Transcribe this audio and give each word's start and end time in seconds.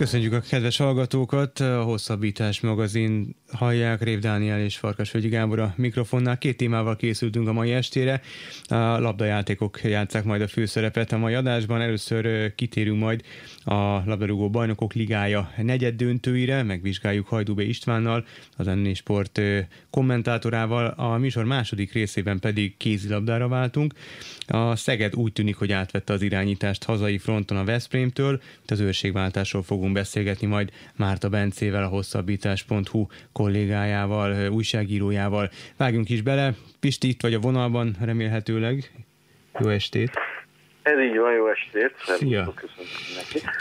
Köszönjük 0.00 0.32
a 0.32 0.40
kedves 0.40 0.76
hallgatókat! 0.76 1.60
A 1.60 1.82
Hosszabbítás 1.82 2.60
magazin 2.60 3.36
hallják 3.52 4.02
Rév 4.02 4.18
Dániel 4.18 4.60
és 4.60 4.76
Farkas 4.76 5.10
Völgyi 5.10 5.28
Gábor 5.28 5.58
a 5.58 5.74
mikrofonnál. 5.76 6.38
Két 6.38 6.56
témával 6.56 6.96
készültünk 6.96 7.48
a 7.48 7.52
mai 7.52 7.72
estére. 7.72 8.20
A 8.64 8.74
labdajátékok 8.74 9.80
játszák 9.82 10.24
majd 10.24 10.42
a 10.42 10.48
főszerepet 10.48 11.12
a 11.12 11.18
mai 11.18 11.34
adásban. 11.34 11.80
Először 11.80 12.54
kitérünk 12.54 13.00
majd 13.00 13.22
a 13.64 13.74
labdarúgó 14.06 14.50
bajnokok 14.50 14.92
ligája 14.92 15.52
negyed 15.56 15.94
döntőire, 15.94 16.62
megvizsgáljuk 16.62 17.26
Hajdúbe 17.26 17.62
Istvánnal, 17.62 18.26
az 18.56 18.68
Enni 18.68 18.94
Sport 18.94 19.40
kommentátorával. 19.90 20.86
A 20.86 21.18
műsor 21.18 21.44
második 21.44 21.92
részében 21.92 22.38
pedig 22.38 22.76
kézilabdára 22.76 23.48
váltunk. 23.48 23.94
A 24.46 24.76
Szeged 24.76 25.14
úgy 25.14 25.32
tűnik, 25.32 25.56
hogy 25.56 25.72
átvette 25.72 26.12
az 26.12 26.22
irányítást 26.22 26.84
hazai 26.84 27.18
fronton 27.18 27.56
a 27.56 27.64
Veszprémtől, 27.64 28.40
az 28.66 28.80
őrségváltásról 28.80 29.62
fogunk 29.62 29.88
beszélgetni 29.92 30.46
majd 30.46 30.70
Márta 30.96 31.28
Bencével, 31.28 31.84
a 31.84 31.88
hosszabbítás.hu 31.88 33.06
kollégájával, 33.32 34.50
újságírójával. 34.50 35.50
Vágjunk 35.76 36.08
is 36.08 36.22
bele. 36.22 36.54
Pisti 36.80 37.08
itt 37.08 37.20
vagy 37.20 37.34
a 37.34 37.38
vonalban, 37.38 37.96
remélhetőleg. 38.00 38.90
Jó 39.58 39.68
estét! 39.68 40.10
Ez 40.82 41.00
így 41.00 41.18
van, 41.18 41.32
jó 41.32 41.48
estét! 41.48 41.94
Szia! 42.18 42.54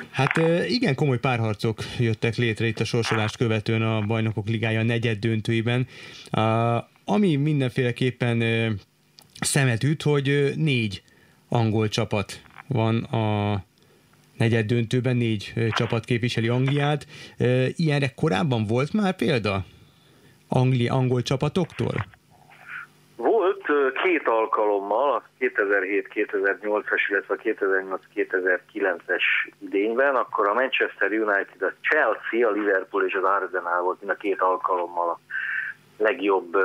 Hát 0.10 0.38
igen 0.68 0.96
komoly 0.96 1.20
párharcok 1.20 1.80
jöttek 2.00 2.36
létre 2.36 2.66
itt 2.66 2.80
a 2.80 2.84
sorsolást 2.84 3.38
követően 3.38 3.82
a 3.82 4.02
Bajnokok 4.02 4.48
Ligája 4.48 4.84
negyed 4.84 5.18
döntőiben. 5.18 5.88
Ami 7.06 7.36
mindenféleképpen 7.36 8.44
szemet 9.40 9.84
üt, 9.84 10.02
hogy 10.02 10.54
négy 10.56 11.02
angol 11.48 11.88
csapat 11.88 12.42
van 12.68 13.04
a 13.04 13.64
negyed 14.40 14.66
döntőben, 14.66 15.18
négy 15.18 15.54
csapat 15.70 16.06
képviseli 16.06 16.48
Angliát. 16.48 17.06
Ilyenre 17.76 18.08
korábban 18.16 18.66
volt 18.66 18.94
már 18.94 19.16
példa? 19.16 19.66
Angli, 20.48 20.88
angol 20.88 21.22
csapatoktól? 21.22 21.96
Volt 23.16 23.66
két 24.04 24.28
alkalommal, 24.28 25.12
a 25.12 25.24
2007-2008-as, 25.40 27.02
illetve 27.10 27.34
a 27.34 27.38
2008-2009-es 28.16 29.24
idényben, 29.60 30.16
akkor 30.16 30.48
a 30.48 30.54
Manchester 30.54 31.12
United, 31.12 31.62
a 31.62 31.74
Chelsea, 31.82 32.48
a 32.48 32.52
Liverpool 32.52 33.06
és 33.06 33.14
az 33.14 33.24
Arsenal 33.24 33.82
volt 33.82 34.00
mind 34.00 34.12
a 34.12 34.16
két 34.16 34.42
alkalommal 34.42 35.10
a 35.10 35.20
legjobb 35.98 36.58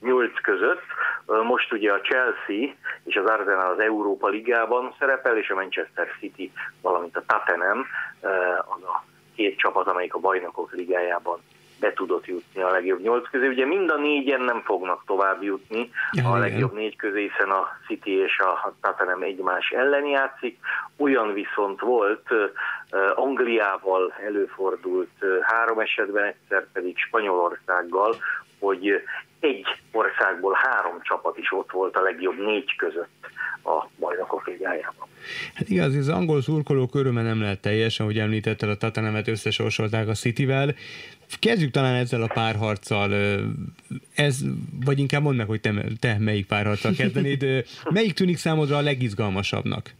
nyolc 0.00 0.40
között. 0.40 0.82
Most 1.26 1.72
ugye 1.72 1.92
a 1.92 2.00
Chelsea 2.00 2.74
és 3.04 3.16
az 3.16 3.26
Arsenal 3.26 3.70
az 3.70 3.78
Európa 3.78 4.28
Ligában 4.28 4.94
szerepel, 4.98 5.36
és 5.36 5.50
a 5.50 5.54
Manchester 5.54 6.08
City, 6.18 6.52
valamint 6.82 7.16
a 7.16 7.22
Tottenham 7.26 7.86
az 8.58 8.82
a 8.82 9.04
két 9.34 9.58
csapat, 9.58 9.86
amelyik 9.86 10.14
a 10.14 10.18
bajnokok 10.18 10.72
ligájában 10.72 11.40
be 11.80 11.92
tudott 11.92 12.26
jutni 12.26 12.62
a 12.62 12.70
legjobb 12.70 13.00
nyolc 13.00 13.30
közé. 13.30 13.46
Ugye 13.48 13.66
mind 13.66 13.90
a 13.90 13.96
négyen 13.96 14.40
nem 14.40 14.60
fognak 14.60 15.02
tovább 15.06 15.42
jutni 15.42 15.90
a 16.24 16.36
legjobb 16.36 16.72
négy 16.72 16.96
közé, 16.96 17.22
hiszen 17.22 17.50
a 17.50 17.68
City 17.86 18.10
és 18.10 18.38
a 18.38 18.74
Tottenham 18.80 19.22
egymás 19.22 19.70
ellen 19.70 20.04
játszik. 20.04 20.58
Olyan 20.96 21.32
viszont 21.32 21.80
volt, 21.80 22.28
Angliával 23.14 24.12
előfordult 24.26 25.24
három 25.42 25.78
esetben, 25.78 26.24
egyszer 26.24 26.66
pedig 26.72 26.98
Spanyolországgal, 26.98 28.16
hogy 28.58 29.02
egy 29.40 29.66
országból 29.92 30.58
három 30.62 31.00
csapat 31.02 31.38
is 31.38 31.52
ott 31.52 31.70
volt 31.70 31.96
a 31.96 32.02
legjobb 32.02 32.38
négy 32.38 32.76
között 32.76 33.26
a 33.64 33.88
bajnokok 33.98 34.46
ligájában. 34.46 35.08
Hát 35.54 35.68
igaz, 35.68 35.94
az 35.94 36.08
angol 36.08 36.42
szurkolók 36.42 36.94
öröme 36.94 37.22
nem 37.22 37.40
lehet 37.40 37.60
teljes, 37.60 38.00
ahogy 38.00 38.18
említetted, 38.18 38.68
a 38.68 38.76
Tatanemet 38.76 39.28
összesorsolták 39.28 40.08
a 40.08 40.14
Cityvel. 40.14 40.74
Kezdjük 41.38 41.70
talán 41.70 41.94
ezzel 41.94 42.22
a 42.22 42.30
párharccal. 42.34 43.12
Ez, 44.14 44.40
vagy 44.84 44.98
inkább 44.98 45.22
mondd 45.22 45.36
meg, 45.36 45.46
hogy 45.46 45.60
te, 45.60 45.72
te 46.00 46.16
melyik 46.18 46.46
párharccal 46.46 46.92
kezdenéd. 46.92 47.66
Melyik 47.90 48.12
tűnik 48.12 48.36
számodra 48.36 48.76
a 48.76 48.80
legizgalmasabbnak? 48.80 49.94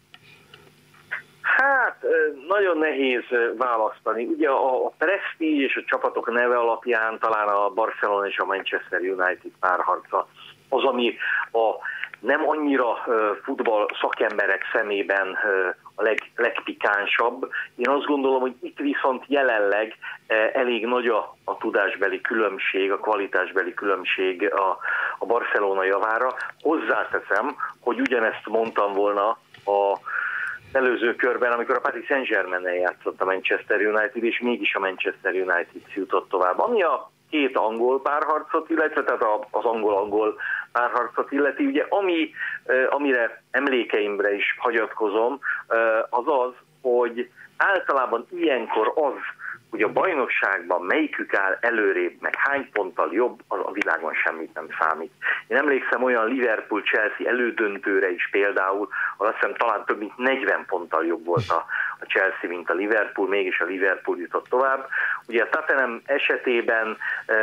Nagyon 2.50 2.78
nehéz 2.78 3.24
választani. 3.56 4.24
Ugye 4.24 4.48
a 4.48 4.92
Prestige 4.98 5.64
és 5.64 5.76
a 5.76 5.84
csapatok 5.86 6.32
neve 6.32 6.58
alapján 6.58 7.18
talán 7.18 7.48
a 7.48 7.68
Barcelona 7.68 8.26
és 8.26 8.38
a 8.38 8.44
Manchester 8.44 9.00
United 9.00 9.52
párharca 9.60 10.28
az, 10.68 10.84
ami 10.84 11.16
a 11.52 11.74
nem 12.20 12.48
annyira 12.48 13.04
futball 13.42 13.86
szakemberek 14.00 14.62
szemében 14.72 15.36
a 15.94 16.02
leg, 16.02 16.18
legpikánsabb. 16.36 17.50
Én 17.76 17.88
azt 17.88 18.06
gondolom, 18.06 18.40
hogy 18.40 18.54
itt 18.60 18.78
viszont 18.78 19.24
jelenleg 19.26 19.94
elég 20.52 20.86
nagy 20.86 21.06
a, 21.06 21.36
a 21.44 21.56
tudásbeli 21.56 22.20
különbség, 22.20 22.92
a 22.92 22.98
kvalitásbeli 22.98 23.74
különbség 23.74 24.52
a, 24.52 24.78
a 25.18 25.26
Barcelona 25.26 25.84
javára. 25.84 26.34
Hozzáteszem, 26.60 27.56
hogy 27.80 28.00
ugyanezt 28.00 28.46
mondtam 28.46 28.92
volna 28.92 29.28
a 29.64 29.98
előző 30.72 31.16
körben, 31.16 31.52
amikor 31.52 31.76
a 31.76 31.80
Paris 31.80 32.06
Saint-Germain-nel 32.06 32.74
játszott 32.74 33.20
a 33.20 33.24
Manchester 33.24 33.80
United, 33.80 34.24
és 34.24 34.40
mégis 34.40 34.74
a 34.74 34.78
Manchester 34.78 35.32
United 35.32 35.82
jutott 35.94 36.28
tovább. 36.28 36.58
Ami 36.58 36.82
a 36.82 37.10
két 37.30 37.56
angol 37.56 38.02
párharcot, 38.02 38.70
illetve 38.70 39.04
tehát 39.04 39.22
az 39.50 39.64
angol-angol 39.64 40.36
párharcot 40.72 41.32
illeti, 41.32 41.66
ugye 41.66 41.86
ami, 41.88 42.30
amire 42.88 43.42
emlékeimre 43.50 44.34
is 44.34 44.56
hagyatkozom, 44.58 45.38
az 46.10 46.24
az, 46.26 46.52
hogy 46.82 47.30
általában 47.56 48.26
ilyenkor 48.30 48.92
az, 48.94 49.14
hogy 49.70 49.82
a 49.82 49.92
bajnokságban 49.92 50.82
melyikük 50.82 51.34
áll 51.34 51.58
előrébb, 51.60 52.20
meg 52.20 52.34
hány 52.36 52.70
ponttal 52.72 53.12
jobb, 53.12 53.40
az 53.48 53.58
a 53.62 53.72
világon 53.72 54.14
semmit 54.14 54.54
nem 54.54 54.66
számít. 54.80 55.12
Én 55.46 55.56
emlékszem 55.56 56.02
olyan 56.02 56.26
Liverpool-Chelsea 56.26 57.28
elődöntőre 57.28 58.10
is 58.10 58.28
például, 58.30 58.88
az 59.16 59.26
azt 59.26 59.34
hiszem 59.34 59.54
talán 59.54 59.84
több 59.84 59.98
mint 59.98 60.16
40 60.16 60.64
ponttal 60.66 61.06
jobb 61.06 61.24
volt 61.24 61.48
a, 61.48 61.64
a 62.00 62.04
Chelsea, 62.04 62.48
mint 62.48 62.70
a 62.70 62.74
Liverpool, 62.74 63.28
mégis 63.28 63.60
a 63.60 63.64
Liverpool 63.64 64.18
jutott 64.18 64.48
tovább. 64.48 64.88
Ugye 65.26 65.42
a 65.42 65.48
Tottenham 65.48 66.02
esetében 66.04 66.96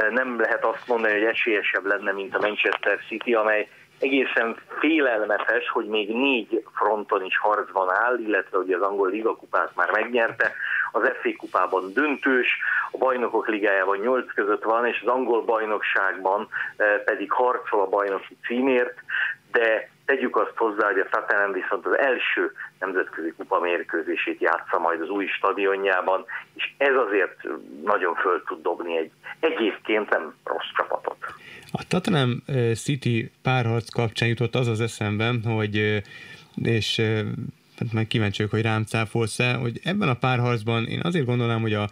nem 0.10 0.40
lehet 0.40 0.66
azt 0.66 0.88
mondani, 0.88 1.14
hogy 1.14 1.24
esélyesebb 1.24 1.86
lenne, 1.86 2.12
mint 2.12 2.36
a 2.36 2.40
Manchester 2.42 3.00
City, 3.08 3.34
amely 3.34 3.68
egészen 4.00 4.58
félelmetes, 4.80 5.70
hogy 5.70 5.86
még 5.86 6.10
négy 6.10 6.64
fronton 6.74 7.26
is 7.26 7.38
harcban 7.38 7.92
áll, 7.92 8.18
illetve 8.18 8.58
ugye 8.58 8.76
az 8.76 8.82
angol 8.82 9.10
ligakupát 9.10 9.76
már 9.76 9.92
megnyerte, 9.92 10.54
az 10.92 11.12
FA 11.22 11.30
kupában 11.38 11.94
döntős, 11.94 12.48
a 12.92 12.98
bajnokok 12.98 13.48
ligájában 13.48 13.98
nyolc 13.98 14.34
között 14.34 14.64
van, 14.64 14.86
és 14.86 15.02
az 15.02 15.08
angol 15.08 15.44
bajnokságban 15.44 16.48
pedig 17.06 17.32
harcol 17.32 17.82
a 17.82 17.90
bajnoki 17.90 18.38
címért, 18.48 18.96
de 19.52 19.90
tegyük 20.06 20.36
azt 20.38 20.54
hozzá, 20.56 20.86
hogy 20.86 21.00
a 21.00 21.10
Tottenham 21.10 21.52
viszont 21.52 21.86
az 21.86 21.98
első 21.98 22.52
nemzetközi 22.80 23.34
kupa 23.38 23.60
mérkőzését 23.60 24.42
játsza 24.42 24.80
majd 24.80 25.02
az 25.02 25.10
új 25.10 25.28
stadionjában, 25.28 26.26
és 26.56 26.72
ez 26.78 26.96
azért 26.96 27.48
nagyon 27.84 28.16
föl 28.16 28.44
tud 28.44 28.62
dobni 28.62 28.98
egy 28.98 29.12
egyébként 29.40 30.10
nem 30.10 30.36
rossz 30.44 30.72
csapatot. 30.76 31.27
A 31.72 31.88
Tottenham 31.88 32.44
City 32.74 33.32
párharc 33.42 33.90
kapcsán 33.90 34.30
jutott 34.30 34.56
az 34.56 34.68
az 34.68 34.82
eszemben, 34.82 35.44
hogy 35.44 36.04
és 36.64 37.02
hát 37.80 37.94
meg 37.94 38.08
kíváncsi 38.08 38.38
vagyok, 38.38 38.52
hogy 38.52 38.62
rám 38.62 38.84
cáfolsz-e, 38.84 39.54
hogy 39.54 39.80
ebben 39.84 40.10
a 40.10 40.14
párharcban 40.14 40.86
én 40.86 41.00
azért 41.04 41.26
gondolom, 41.26 41.62
hogy 41.62 41.74
a, 41.74 41.90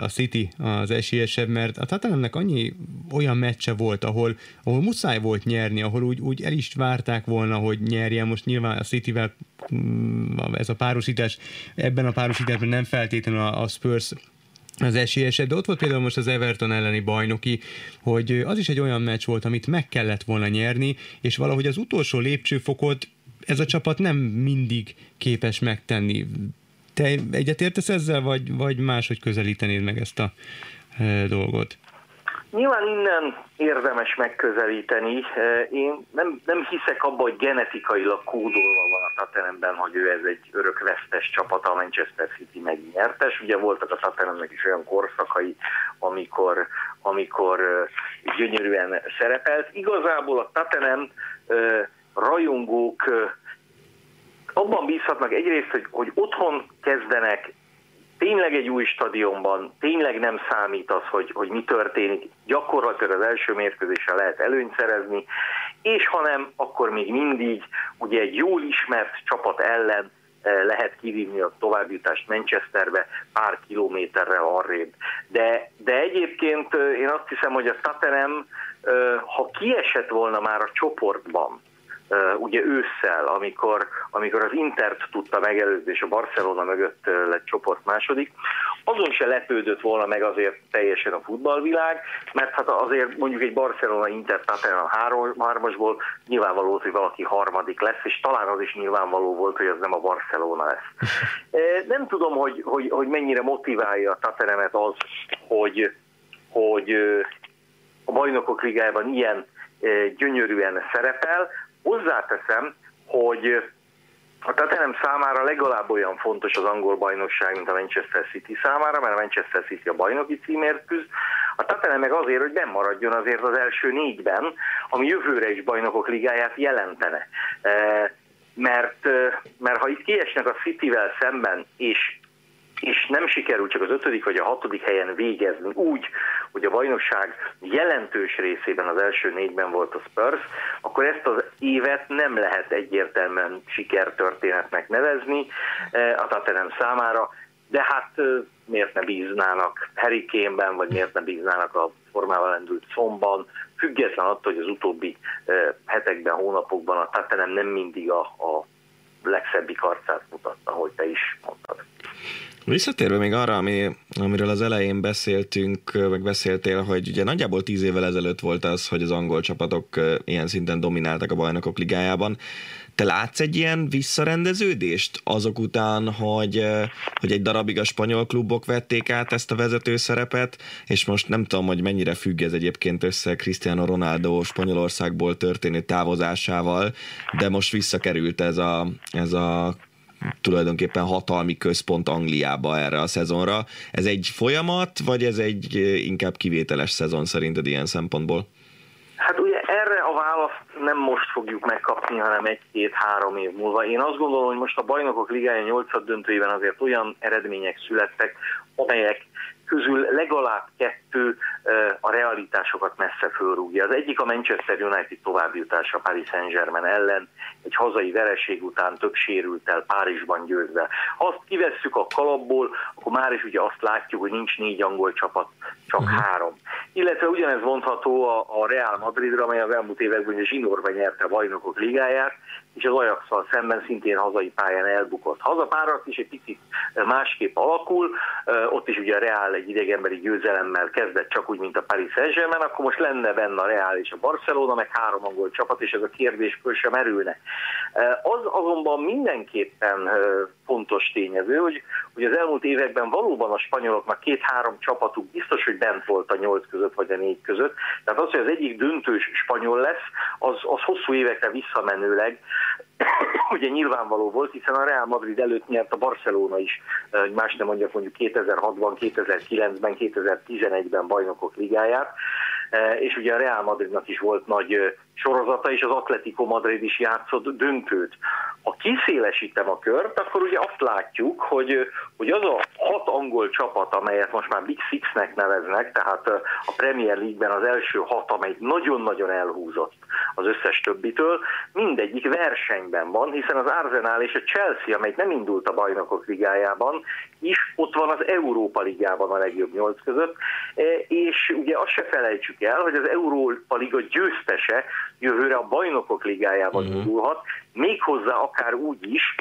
a 0.00 0.08
City 0.08 0.48
az 0.58 0.90
esélyesebb, 0.90 1.48
mert 1.48 1.78
a 1.78 1.84
Tatanemnek 1.84 2.34
annyi 2.34 2.72
olyan 3.10 3.36
meccse 3.36 3.72
volt, 3.72 4.04
ahol, 4.04 4.36
ahol 4.62 4.82
muszáj 4.82 5.18
volt 5.18 5.44
nyerni, 5.44 5.82
ahol 5.82 6.02
úgy, 6.02 6.20
úgy 6.20 6.42
el 6.42 6.52
is 6.52 6.72
várták 6.74 7.24
volna, 7.24 7.56
hogy 7.56 7.80
nyerjen. 7.80 8.26
Most 8.26 8.44
nyilván 8.44 8.78
a 8.78 8.82
Cityvel 8.82 9.34
mm, 9.74 10.36
ez 10.52 10.68
a 10.68 10.74
párosítás, 10.74 11.38
ebben 11.74 12.06
a 12.06 12.10
párosításban 12.10 12.68
nem 12.68 12.84
feltétlenül 12.84 13.40
a, 13.40 13.62
a 13.62 13.68
Spurs 13.68 14.12
az 14.78 14.94
esélyesebb, 14.94 15.48
de 15.48 15.54
ott 15.54 15.66
volt 15.66 15.78
például 15.78 16.00
most 16.00 16.16
az 16.16 16.26
Everton 16.26 16.72
elleni 16.72 17.00
bajnoki, 17.00 17.60
hogy 18.00 18.30
az 18.30 18.58
is 18.58 18.68
egy 18.68 18.80
olyan 18.80 19.02
meccs 19.02 19.24
volt, 19.24 19.44
amit 19.44 19.66
meg 19.66 19.88
kellett 19.88 20.22
volna 20.22 20.48
nyerni, 20.48 20.96
és 21.20 21.36
valahogy 21.36 21.66
az 21.66 21.76
utolsó 21.76 22.18
lépcsőfokot 22.18 23.08
ez 23.46 23.60
a 23.60 23.64
csapat 23.66 23.98
nem 23.98 24.16
mindig 24.16 24.94
képes 25.16 25.58
megtenni. 25.58 26.26
Te 26.94 27.18
egyetértesz 27.30 27.88
ezzel, 27.88 28.20
vagy, 28.20 28.52
vagy 28.52 28.78
máshogy 28.78 29.20
közelítenéd 29.20 29.82
meg 29.82 29.98
ezt 29.98 30.18
a 30.18 30.32
e, 30.98 31.26
dolgot? 31.26 31.78
Nyilván 32.50 32.86
innen 32.86 33.36
érdemes 33.56 34.14
megközelíteni. 34.14 35.24
Én 35.70 36.06
nem, 36.10 36.40
nem 36.46 36.66
hiszek 36.70 37.04
abba, 37.04 37.22
hogy 37.22 37.36
genetikailag 37.36 38.24
kódolva 38.24 38.88
van 38.90 39.02
a 39.02 39.20
Tottenhamben, 39.20 39.74
hogy 39.74 39.94
ő 39.94 40.10
ez 40.10 40.24
egy 40.24 40.50
örök 40.52 40.78
vesztes 40.78 41.30
csapat, 41.30 41.66
a 41.66 41.74
Manchester 41.74 42.28
City 42.36 42.60
megnyertes. 42.60 43.40
Ugye 43.40 43.56
voltak 43.56 43.90
a 43.90 43.96
Tottenhamnek 43.96 44.52
is 44.52 44.64
olyan 44.64 44.84
korszakai, 44.84 45.56
amikor 45.98 46.66
amikor 47.02 47.88
gyönyörűen 48.36 49.02
szerepelt. 49.18 49.68
Igazából 49.72 50.38
a 50.38 50.50
Tottenham 50.52 51.10
rajongók 52.14 53.04
abban 54.52 54.86
bízhatnak 54.86 55.32
egyrészt, 55.32 55.70
hogy, 55.70 55.86
hogy 55.90 56.12
otthon 56.14 56.70
kezdenek, 56.82 57.52
tényleg 58.18 58.54
egy 58.54 58.68
új 58.68 58.84
stadionban, 58.84 59.72
tényleg 59.80 60.18
nem 60.18 60.40
számít 60.50 60.90
az, 60.90 61.02
hogy, 61.10 61.30
hogy 61.34 61.48
mi 61.48 61.64
történik, 61.64 62.30
gyakorlatilag 62.46 63.20
az 63.20 63.26
első 63.26 63.52
mérkőzésre 63.52 64.14
lehet 64.14 64.40
előnyt 64.40 64.74
szerezni, 64.76 65.24
és 65.82 66.06
ha 66.06 66.20
nem, 66.20 66.52
akkor 66.56 66.90
még 66.90 67.10
mindig 67.10 67.62
ugye 67.98 68.20
egy 68.20 68.34
jól 68.34 68.62
ismert 68.62 69.12
csapat 69.24 69.60
ellen 69.60 70.10
eh, 70.42 70.64
lehet 70.64 70.96
kivívni 71.00 71.40
a 71.40 71.52
továbbjutást 71.58 72.28
Manchesterbe 72.28 73.06
pár 73.32 73.58
kilométerre 73.66 74.38
arrébb. 74.38 74.92
De, 75.28 75.70
de 75.76 76.00
egyébként 76.00 76.74
eh, 76.74 76.98
én 76.98 77.08
azt 77.08 77.28
hiszem, 77.28 77.52
hogy 77.52 77.66
a 77.66 77.80
Tottenham, 77.82 78.46
eh, 78.82 79.20
ha 79.36 79.50
kiesett 79.58 80.08
volna 80.08 80.40
már 80.40 80.60
a 80.60 80.70
csoportban, 80.72 81.60
ugye 82.38 82.60
ősszel, 82.60 83.26
amikor, 83.26 83.88
amikor 84.10 84.44
az 84.44 84.52
Intert 84.52 85.10
tudta 85.10 85.40
megelőzni, 85.40 85.92
és 85.92 86.02
a 86.02 86.08
Barcelona 86.08 86.62
mögött 86.62 87.04
lett 87.04 87.44
csoport 87.44 87.84
második, 87.84 88.32
azon 88.84 89.10
se 89.10 89.26
lepődött 89.26 89.80
volna 89.80 90.06
meg 90.06 90.22
azért 90.22 90.56
teljesen 90.70 91.12
a 91.12 91.20
futballvilág, 91.20 92.00
mert 92.32 92.50
hát 92.50 92.68
azért 92.68 93.16
mondjuk 93.16 93.42
egy 93.42 93.52
Barcelona 93.52 94.08
Inter 94.08 94.40
a 94.46 94.98
hármasból 95.38 95.96
nyilvánvaló, 96.26 96.78
hogy 96.82 96.92
valaki 96.92 97.22
harmadik 97.22 97.80
lesz, 97.80 98.04
és 98.04 98.20
talán 98.20 98.48
az 98.48 98.60
is 98.60 98.74
nyilvánvaló 98.74 99.34
volt, 99.34 99.56
hogy 99.56 99.66
az 99.66 99.78
nem 99.80 99.94
a 99.94 100.00
Barcelona 100.00 100.64
lesz. 100.64 101.10
Nem 101.88 102.06
tudom, 102.06 102.32
hogy, 102.32 102.62
hogy, 102.64 102.88
hogy 102.90 103.08
mennyire 103.08 103.42
motiválja 103.42 104.10
a 104.10 104.18
Tateremet 104.20 104.74
az, 104.74 104.94
hogy, 105.48 105.92
hogy 106.50 106.90
a 108.04 108.12
bajnokok 108.12 108.62
ligájában 108.62 109.08
ilyen 109.14 109.46
gyönyörűen 110.16 110.82
szerepel, 110.92 111.50
Hozzáteszem, 111.86 112.74
hogy 113.06 113.44
a 114.40 114.54
Tottenham 114.54 114.96
számára 115.02 115.44
legalább 115.44 115.90
olyan 115.90 116.16
fontos 116.16 116.56
az 116.56 116.64
angol 116.64 116.96
bajnokság, 116.96 117.54
mint 117.54 117.68
a 117.68 117.72
Manchester 117.72 118.26
City 118.32 118.58
számára, 118.62 119.00
mert 119.00 119.16
a 119.16 119.20
Manchester 119.20 119.64
City 119.64 119.88
a 119.88 119.94
bajnoki 119.94 120.40
címért 120.44 120.86
küzd. 120.86 121.06
A 121.56 121.64
Tottenham 121.64 122.00
meg 122.00 122.12
azért, 122.12 122.40
hogy 122.40 122.52
nem 122.52 122.68
maradjon 122.68 123.12
azért 123.12 123.42
az 123.42 123.58
első 123.58 123.92
négyben, 123.92 124.54
ami 124.88 125.06
jövőre 125.06 125.50
is 125.50 125.62
bajnokok 125.62 126.08
ligáját 126.08 126.52
jelentene. 126.56 127.28
E, 127.62 127.72
mert, 128.54 129.06
e, 129.06 129.42
mert 129.58 129.78
ha 129.78 129.88
itt 129.88 130.02
kiesnek 130.02 130.46
a 130.46 130.56
Cityvel 130.62 131.12
szemben, 131.20 131.66
és 131.76 132.18
és 132.80 133.06
nem 133.08 133.26
sikerült 133.26 133.70
csak 133.70 133.82
az 133.82 133.90
ötödik 133.90 134.24
vagy 134.24 134.36
a 134.36 134.44
hatodik 134.44 134.82
helyen 134.82 135.14
végezni 135.14 135.70
úgy, 135.74 136.06
hogy 136.52 136.64
a 136.64 136.70
bajnokság 136.70 137.34
jelentős 137.60 138.36
részében 138.36 138.88
az 138.88 139.00
első 139.00 139.32
négyben 139.32 139.70
volt 139.70 139.94
a 139.94 140.02
Spurs, 140.08 140.40
akkor 140.80 141.04
ezt 141.04 141.26
az 141.26 141.44
évet 141.58 142.08
nem 142.08 142.38
lehet 142.38 142.72
egyértelműen 142.72 143.62
sikertörténetnek 143.66 144.88
nevezni 144.88 145.46
eh, 145.90 146.14
a 146.18 146.26
Tottenham 146.26 146.68
számára, 146.78 147.30
de 147.68 147.84
hát 147.88 148.10
eh, 148.16 148.24
miért 148.64 148.94
ne 148.94 149.00
bíznának 149.00 149.90
Harry 149.94 150.24
Kane-ben, 150.24 150.76
vagy 150.76 150.88
miért 150.88 151.14
ne 151.14 151.20
bíznának 151.20 151.74
a 151.74 151.90
formával 152.12 152.50
lendült 152.50 152.84
szomban, 152.94 153.46
független 153.78 154.26
attól, 154.26 154.52
hogy 154.52 154.62
az 154.62 154.68
utóbbi 154.68 155.16
eh, 155.44 155.74
hetekben, 155.86 156.34
hónapokban 156.34 156.96
a 156.96 157.10
Tottenham 157.12 157.50
nem 157.50 157.66
mindig 157.66 158.10
a, 158.10 158.20
a 158.20 158.66
legszebbik 159.22 159.82
arcát 159.82 160.22
mutatta, 160.30 160.70
hogy 160.70 160.90
te 160.90 161.06
is 161.06 161.38
mondtad. 161.46 161.84
Visszatérve 162.68 163.18
még 163.18 163.32
arra, 163.32 163.56
ami, 163.56 163.96
amiről 164.08 164.48
az 164.48 164.62
elején 164.62 165.00
beszéltünk, 165.00 166.08
meg 166.10 166.22
beszéltél, 166.22 166.82
hogy 166.82 167.08
ugye 167.08 167.24
nagyjából 167.24 167.62
tíz 167.62 167.82
évvel 167.82 168.04
ezelőtt 168.04 168.40
volt 168.40 168.64
az, 168.64 168.88
hogy 168.88 169.02
az 169.02 169.10
angol 169.10 169.40
csapatok 169.40 170.00
ilyen 170.24 170.46
szinten 170.46 170.80
domináltak 170.80 171.30
a 171.30 171.34
bajnokok 171.34 171.78
ligájában. 171.78 172.36
Te 172.94 173.04
látsz 173.04 173.40
egy 173.40 173.56
ilyen 173.56 173.88
visszarendeződést 173.88 175.20
azok 175.24 175.58
után, 175.58 176.12
hogy, 176.12 176.66
hogy 177.20 177.32
egy 177.32 177.42
darabig 177.42 177.78
a 177.78 177.84
spanyol 177.84 178.26
klubok 178.26 178.64
vették 178.64 179.10
át 179.10 179.32
ezt 179.32 179.50
a 179.50 179.56
vezető 179.56 179.96
szerepet, 179.96 180.58
és 180.86 181.04
most 181.04 181.28
nem 181.28 181.44
tudom, 181.44 181.66
hogy 181.66 181.82
mennyire 181.82 182.14
függ 182.14 182.42
ez 182.42 182.52
egyébként 182.52 183.02
össze 183.02 183.36
Cristiano 183.36 183.84
Ronaldo 183.84 184.42
Spanyolországból 184.42 185.36
történő 185.36 185.80
távozásával, 185.80 186.94
de 187.38 187.48
most 187.48 187.72
visszakerült 187.72 188.40
ez 188.40 188.56
a, 188.56 188.88
ez 189.10 189.32
a 189.32 189.76
tulajdonképpen 190.40 191.04
hatalmi 191.04 191.56
központ 191.56 192.08
Angliába 192.08 192.78
erre 192.78 193.00
a 193.00 193.06
szezonra. 193.06 193.64
Ez 193.92 194.06
egy 194.06 194.30
folyamat, 194.32 194.98
vagy 195.04 195.24
ez 195.24 195.38
egy 195.38 195.74
inkább 196.06 196.36
kivételes 196.36 196.90
szezon 196.90 197.24
szerinted 197.24 197.66
ilyen 197.66 197.86
szempontból? 197.86 198.46
Hát 199.16 199.38
ugye 199.38 199.60
erre 199.60 200.00
a 200.00 200.14
választ 200.14 200.62
nem 200.84 200.98
most 200.98 201.30
fogjuk 201.32 201.66
megkapni, 201.66 202.18
hanem 202.18 202.44
egy-két-három 202.44 203.36
év 203.36 203.52
múlva. 203.52 203.86
Én 203.86 204.00
azt 204.00 204.16
gondolom, 204.16 204.46
hogy 204.46 204.56
most 204.56 204.78
a 204.78 204.82
bajnokok 204.82 205.30
ligája 205.30 205.62
nyolcad 205.62 206.04
döntőjében 206.04 206.50
azért 206.50 206.80
olyan 206.80 207.16
eredmények 207.18 207.78
születtek, 207.86 208.36
amelyek 208.76 209.26
közül 209.66 210.06
legalább 210.10 210.66
kettő 210.78 211.38
a 212.00 212.10
realitásokat 212.10 212.92
messze 212.96 213.30
fölrúgja. 213.34 213.84
Az 213.84 213.94
egyik 213.94 214.20
a 214.20 214.24
Manchester 214.24 214.82
United 214.82 215.18
továbbjutása 215.22 215.98
Paris 215.98 216.28
Saint-Germain 216.28 216.84
ellen, 216.84 217.28
egy 217.62 217.74
hazai 217.74 218.10
vereség 218.10 218.64
után 218.64 218.96
több 218.98 219.14
sérültel 219.14 219.84
Párizsban 219.86 220.46
győzve. 220.46 220.88
Ha 221.18 221.26
azt 221.26 221.40
kivesszük 221.48 221.96
a 221.96 222.06
kalapból, 222.14 222.70
akkor 222.94 223.12
már 223.12 223.32
is 223.32 223.44
ugye 223.44 223.60
azt 223.60 223.80
látjuk, 223.82 224.20
hogy 224.20 224.30
nincs 224.30 224.58
négy 224.58 224.82
angol 224.82 225.12
csapat, 225.12 225.48
csak 225.86 226.00
uh-huh. 226.00 226.18
három. 226.18 226.56
Illetve 226.92 227.28
ugyanez 227.28 227.62
mondható 227.62 228.28
a, 228.28 228.46
a 228.62 228.66
Real 228.66 228.98
Madridra, 228.98 229.44
amely 229.44 229.60
az 229.60 229.70
elmúlt 229.70 230.00
években 230.00 230.38
a 230.38 230.44
zsinórba 230.44 230.90
nyerte 230.90 231.24
a 231.24 231.28
bajnokok 231.28 231.78
ligáját, 231.78 232.32
és 232.76 232.84
az 232.84 232.94
ajax 232.94 233.24
szemben 233.50 233.82
szintén 233.86 234.16
hazai 234.16 234.50
pályán 234.50 234.86
elbukott. 234.86 235.40
Hazapárat 235.40 236.06
is 236.06 236.16
egy 236.16 236.28
picit 236.28 236.58
másképp 236.94 237.56
alakul, 237.56 238.10
ott 238.70 238.88
is 238.88 238.98
ugye 238.98 239.16
a 239.16 239.18
Real 239.18 239.54
egy 239.54 239.68
idegenbeli 239.68 240.20
győzelemmel 240.20 240.90
kezdett 240.90 241.28
csak 241.28 241.50
úgy, 241.50 241.58
mint 241.58 241.76
a 241.76 241.82
Paris 241.82 242.12
Saint-Germain, 242.12 242.62
akkor 242.62 242.84
most 242.84 242.98
lenne 242.98 243.32
benne 243.32 243.62
a 243.62 243.66
Real 243.66 243.96
és 243.96 244.10
a 244.10 244.18
Barcelona, 244.20 244.74
meg 244.74 244.88
három 244.92 245.24
angol 245.24 245.50
csapat, 245.50 245.80
és 245.80 245.92
ez 245.92 246.02
a 246.02 246.08
kérdés 246.08 246.58
föl 246.62 246.74
sem 246.74 246.92
merülne. 246.92 247.38
Az 248.22 248.40
azonban 248.44 249.00
mindenképpen 249.00 250.10
fontos 250.66 251.10
tényező, 251.12 251.56
hogy, 251.56 251.82
hogy 252.14 252.24
az 252.24 252.36
elmúlt 252.36 252.64
években 252.64 253.10
valóban 253.10 253.50
a 253.50 253.58
spanyoloknak 253.58 254.20
két-három 254.20 254.76
csapatuk 254.78 255.30
biztos, 255.30 255.64
hogy 255.64 255.78
bent 255.78 256.04
volt 256.04 256.30
a 256.30 256.36
nyolc 256.36 256.68
között 256.70 256.94
vagy 256.94 257.10
a 257.10 257.16
négy 257.16 257.40
között. 257.40 257.74
Tehát 258.04 258.20
az, 258.20 258.30
hogy 258.30 258.40
az 258.40 258.48
egyik 258.48 258.78
döntős 258.78 259.30
spanyol 259.32 259.80
lesz, 259.80 260.06
az, 260.38 260.54
az 260.62 260.82
hosszú 260.82 261.14
évekre 261.14 261.50
visszamenőleg 261.50 262.38
ugye 263.56 263.68
nyilvánvaló 263.68 264.30
volt, 264.30 264.52
hiszen 264.52 264.74
a 264.74 264.84
Real 264.84 265.06
Madrid 265.06 265.38
előtt 265.38 265.68
nyert 265.68 265.92
a 265.92 265.96
Barcelona 265.96 266.58
is, 266.58 266.80
hogy 267.10 267.32
más 267.32 267.54
nem 267.54 267.66
mondjak 267.66 267.92
mondjuk 267.92 268.14
2006-ban, 268.18 268.96
2009-ben, 269.00 269.96
2011-ben 269.98 271.06
bajnokok 271.06 271.56
ligáját, 271.56 272.14
és 272.98 273.16
ugye 273.16 273.34
a 273.34 273.38
Real 273.38 273.62
Madridnak 273.62 274.08
is 274.08 274.18
volt 274.18 274.46
nagy 274.46 274.96
sorozata, 275.14 275.70
és 275.70 275.82
az 275.82 275.90
Atletico 275.90 276.44
Madrid 276.44 276.82
is 276.82 276.98
játszott 276.98 277.56
döntőt. 277.56 278.16
Ha 278.66 278.76
kiszélesítem 278.78 279.70
a 279.70 279.78
kört, 279.78 280.18
akkor 280.18 280.42
ugye 280.42 280.58
azt 280.58 280.80
látjuk, 280.80 281.40
hogy, 281.40 281.88
hogy 282.16 282.28
az 282.28 282.42
a 282.42 282.60
hat 282.76 283.08
angol 283.08 283.50
csapat, 283.50 283.94
amelyet 283.94 284.32
most 284.32 284.48
már 284.48 284.62
Big 284.62 284.78
Six-nek 284.88 285.34
neveznek, 285.34 285.92
tehát 285.92 286.28
a 286.66 286.72
Premier 286.76 287.16
League-ben 287.16 287.50
az 287.50 287.62
első 287.62 287.98
hat, 287.98 288.30
amely 288.30 288.56
nagyon-nagyon 288.58 289.30
elhúzott 289.30 289.92
az 290.34 290.46
összes 290.46 290.80
többitől, 290.80 291.40
mindegyik 291.72 292.28
versenyben 292.34 293.10
van, 293.10 293.32
hiszen 293.32 293.56
az 293.56 293.66
Arsenal 293.66 294.22
és 294.22 294.34
a 294.34 294.50
Chelsea, 294.52 294.96
amely 294.96 295.14
nem 295.16 295.30
indult 295.30 295.68
a 295.68 295.74
bajnokok 295.74 296.26
ligájában, 296.26 297.04
is 297.40 297.72
ott 297.76 297.94
van 297.94 298.08
az 298.08 298.26
Európa 298.26 298.80
Ligában 298.80 299.30
a 299.30 299.36
legjobb 299.36 299.74
nyolc 299.74 300.02
között, 300.04 300.34
és 301.08 301.54
ugye 301.56 301.78
azt 301.78 301.90
se 301.90 302.04
felejtsük 302.10 302.62
el, 302.62 302.80
hogy 302.80 302.94
az 302.94 303.08
Európa 303.08 303.76
Liga 303.76 304.00
győztese 304.00 304.84
jövőre 305.18 305.54
a 305.54 305.68
bajnokok 305.68 306.24
ligájában 306.24 306.84
uh-huh. 306.84 306.98
indulhat, 306.98 307.40
méghozzá 307.72 308.34
akár 308.34 308.74
úgy 308.74 309.12
is, 309.14 309.34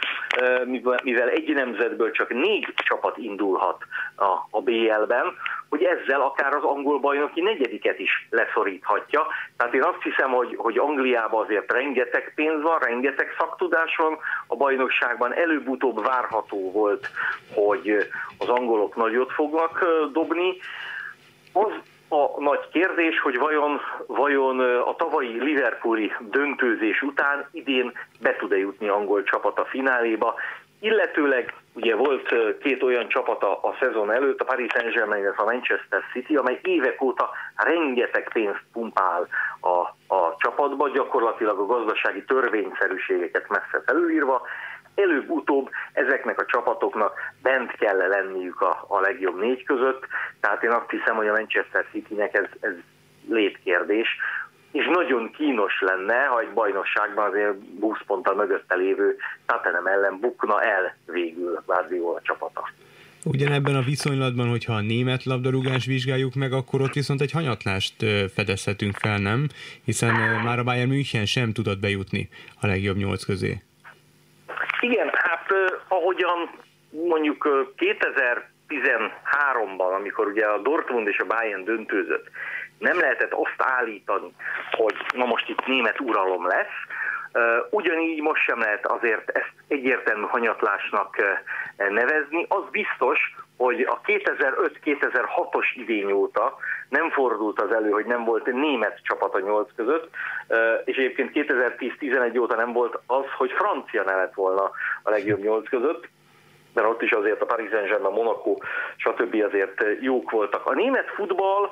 mivel 1.03 1.29
egy 1.29 1.53
nemzetből 1.53 2.11
csak 2.11 2.29
négy 2.29 2.73
csapat 2.75 3.17
indulhat 3.17 3.77
a, 4.15 4.23
a 4.49 4.61
BL-ben, 4.61 5.25
hogy 5.69 5.83
ezzel 5.83 6.21
akár 6.21 6.53
az 6.53 6.63
angol 6.63 6.99
bajnoki 6.99 7.41
negyediket 7.41 7.99
is 7.99 8.27
leszoríthatja. 8.29 9.27
Tehát 9.57 9.73
én 9.73 9.83
azt 9.83 10.01
hiszem, 10.03 10.31
hogy, 10.31 10.55
hogy 10.57 10.77
Angliában 10.77 11.43
azért 11.43 11.71
rengeteg 11.71 12.31
pénz 12.35 12.61
van, 12.61 12.79
rengeteg 12.79 13.35
szaktudás 13.37 13.95
van, 13.95 14.17
a 14.47 14.55
bajnokságban 14.55 15.33
előbb-utóbb 15.33 16.05
várható 16.05 16.71
volt, 16.71 17.09
hogy 17.53 17.97
az 18.37 18.49
angolok 18.49 18.95
nagyot 18.95 19.31
fognak 19.31 19.85
dobni. 20.11 20.57
Az 21.53 21.71
a 22.09 22.41
nagy 22.41 22.69
kérdés, 22.71 23.19
hogy 23.19 23.38
vajon, 23.38 23.81
vajon 24.07 24.59
a 24.79 24.95
tavalyi 24.95 25.43
Liverpooli 25.43 26.12
döntőzés 26.19 27.01
után 27.01 27.47
idén 27.51 27.91
be 28.21 28.35
tud-e 28.35 28.57
jutni 28.57 28.88
angol 28.88 29.24
csapat 29.24 29.59
a 29.59 29.65
fináléba. 29.65 30.35
illetőleg 30.79 31.53
ugye 31.74 31.95
volt 31.95 32.57
két 32.59 32.83
olyan 32.83 33.07
csapata 33.07 33.59
a 33.62 33.75
szezon 33.79 34.12
előtt, 34.12 34.41
a 34.41 34.45
Paris 34.45 34.71
Saint-Germain, 34.74 35.33
a 35.35 35.43
Manchester 35.43 36.01
City, 36.12 36.35
amely 36.35 36.59
évek 36.63 37.01
óta 37.01 37.29
rengeteg 37.55 38.29
pénzt 38.33 38.63
pumpál 38.74 39.27
a, 39.59 39.79
a 40.15 40.35
csapatba, 40.38 40.89
gyakorlatilag 40.89 41.59
a 41.59 41.65
gazdasági 41.65 42.24
törvényszerűségeket 42.24 43.50
messze 43.50 43.83
felülírva, 43.85 44.41
előbb-utóbb 44.95 45.69
ezeknek 45.93 46.39
a 46.39 46.45
csapatoknak 46.45 47.13
bent 47.41 47.71
kell 47.71 47.97
lenniük 47.97 48.61
a, 48.61 48.85
a 48.87 48.99
legjobb 48.99 49.39
négy 49.39 49.63
között, 49.63 50.07
tehát 50.39 50.63
én 50.63 50.71
azt 50.71 50.89
hiszem, 50.89 51.15
hogy 51.15 51.27
a 51.27 51.31
Manchester 51.31 51.85
City-nek 51.91 52.33
ez, 52.33 52.45
ez 52.59 52.73
létkérdés, 53.29 54.07
és 54.71 54.85
nagyon 54.85 55.31
kínos 55.31 55.81
lenne, 55.81 56.25
ha 56.25 56.39
egy 56.39 56.53
bajnokságban 56.53 57.29
azért 57.29 57.53
20 57.79 57.97
ponttal 58.05 58.35
mögötte 58.35 58.75
lévő 58.75 59.15
Tottenham 59.45 59.87
ellen 59.87 60.19
bukna 60.19 60.61
el 60.61 60.95
végül 61.05 61.63
Guardiola 61.65 62.19
csapata. 62.21 62.69
Ugyanebben 63.23 63.75
a 63.75 63.81
viszonylatban, 63.81 64.49
hogyha 64.49 64.73
a 64.73 64.81
német 64.81 65.23
labdarúgás 65.23 65.85
vizsgáljuk 65.85 66.33
meg, 66.33 66.53
akkor 66.53 66.81
ott 66.81 66.93
viszont 66.93 67.21
egy 67.21 67.31
hanyatlást 67.31 67.95
fedezhetünk 68.33 68.95
fel, 68.95 69.17
nem? 69.17 69.47
Hiszen 69.83 70.41
már 70.43 70.59
a 70.59 70.63
Bayern 70.63 70.89
München 70.89 71.25
sem 71.25 71.51
tudott 71.53 71.79
bejutni 71.79 72.29
a 72.61 72.67
legjobb 72.67 72.97
nyolc 72.97 73.23
közé. 73.23 73.61
Igen, 74.85 75.09
hát 75.13 75.47
ahogyan 75.87 76.49
mondjuk 76.89 77.47
2013-ban, 77.77 79.95
amikor 79.95 80.27
ugye 80.27 80.45
a 80.45 80.57
Dortmund 80.57 81.07
és 81.07 81.19
a 81.19 81.25
Bayern 81.25 81.63
döntőzött, 81.63 82.27
nem 82.79 82.99
lehetett 82.99 83.31
azt 83.31 83.55
állítani, 83.57 84.33
hogy 84.71 84.95
na 85.13 85.25
most 85.25 85.49
itt 85.49 85.65
német 85.65 85.99
uralom 85.99 86.47
lesz, 86.47 86.77
Ugyanígy 87.69 88.21
most 88.21 88.43
sem 88.43 88.59
lehet 88.59 88.85
azért 88.85 89.29
ezt 89.29 89.53
egyértelmű 89.67 90.25
hanyatlásnak 90.25 91.15
nevezni. 91.89 92.45
Az 92.49 92.63
biztos, 92.71 93.35
hogy 93.57 93.81
a 93.81 94.01
2005-2006-os 94.05 95.65
idény 95.75 96.12
óta 96.12 96.57
nem 96.89 97.09
fordult 97.09 97.62
az 97.62 97.71
elő, 97.71 97.89
hogy 97.89 98.05
nem 98.05 98.24
volt 98.24 98.45
német 98.45 99.00
csapat 99.03 99.33
a 99.33 99.39
nyolc 99.39 99.69
között, 99.75 100.09
és 100.85 100.97
egyébként 100.97 101.31
2010-11 101.33 102.39
óta 102.39 102.55
nem 102.55 102.74
volt 102.74 103.00
az, 103.05 103.25
hogy 103.38 103.51
francia 103.51 104.03
ne 104.03 104.15
lett 104.15 104.33
volna 104.33 104.71
a 105.03 105.09
legjobb 105.09 105.43
nyolc 105.43 105.69
között 105.69 106.07
mert 106.75 106.88
ott 106.88 107.01
is 107.01 107.12
azért 107.12 107.41
a 107.41 107.45
Paris 107.45 107.69
Saint-Germain, 107.69 108.13
Monaco, 108.13 108.55
stb. 108.95 109.43
azért 109.47 109.83
jók 110.00 110.31
voltak. 110.31 110.65
A 110.65 110.74
német 110.74 111.09
futball 111.09 111.69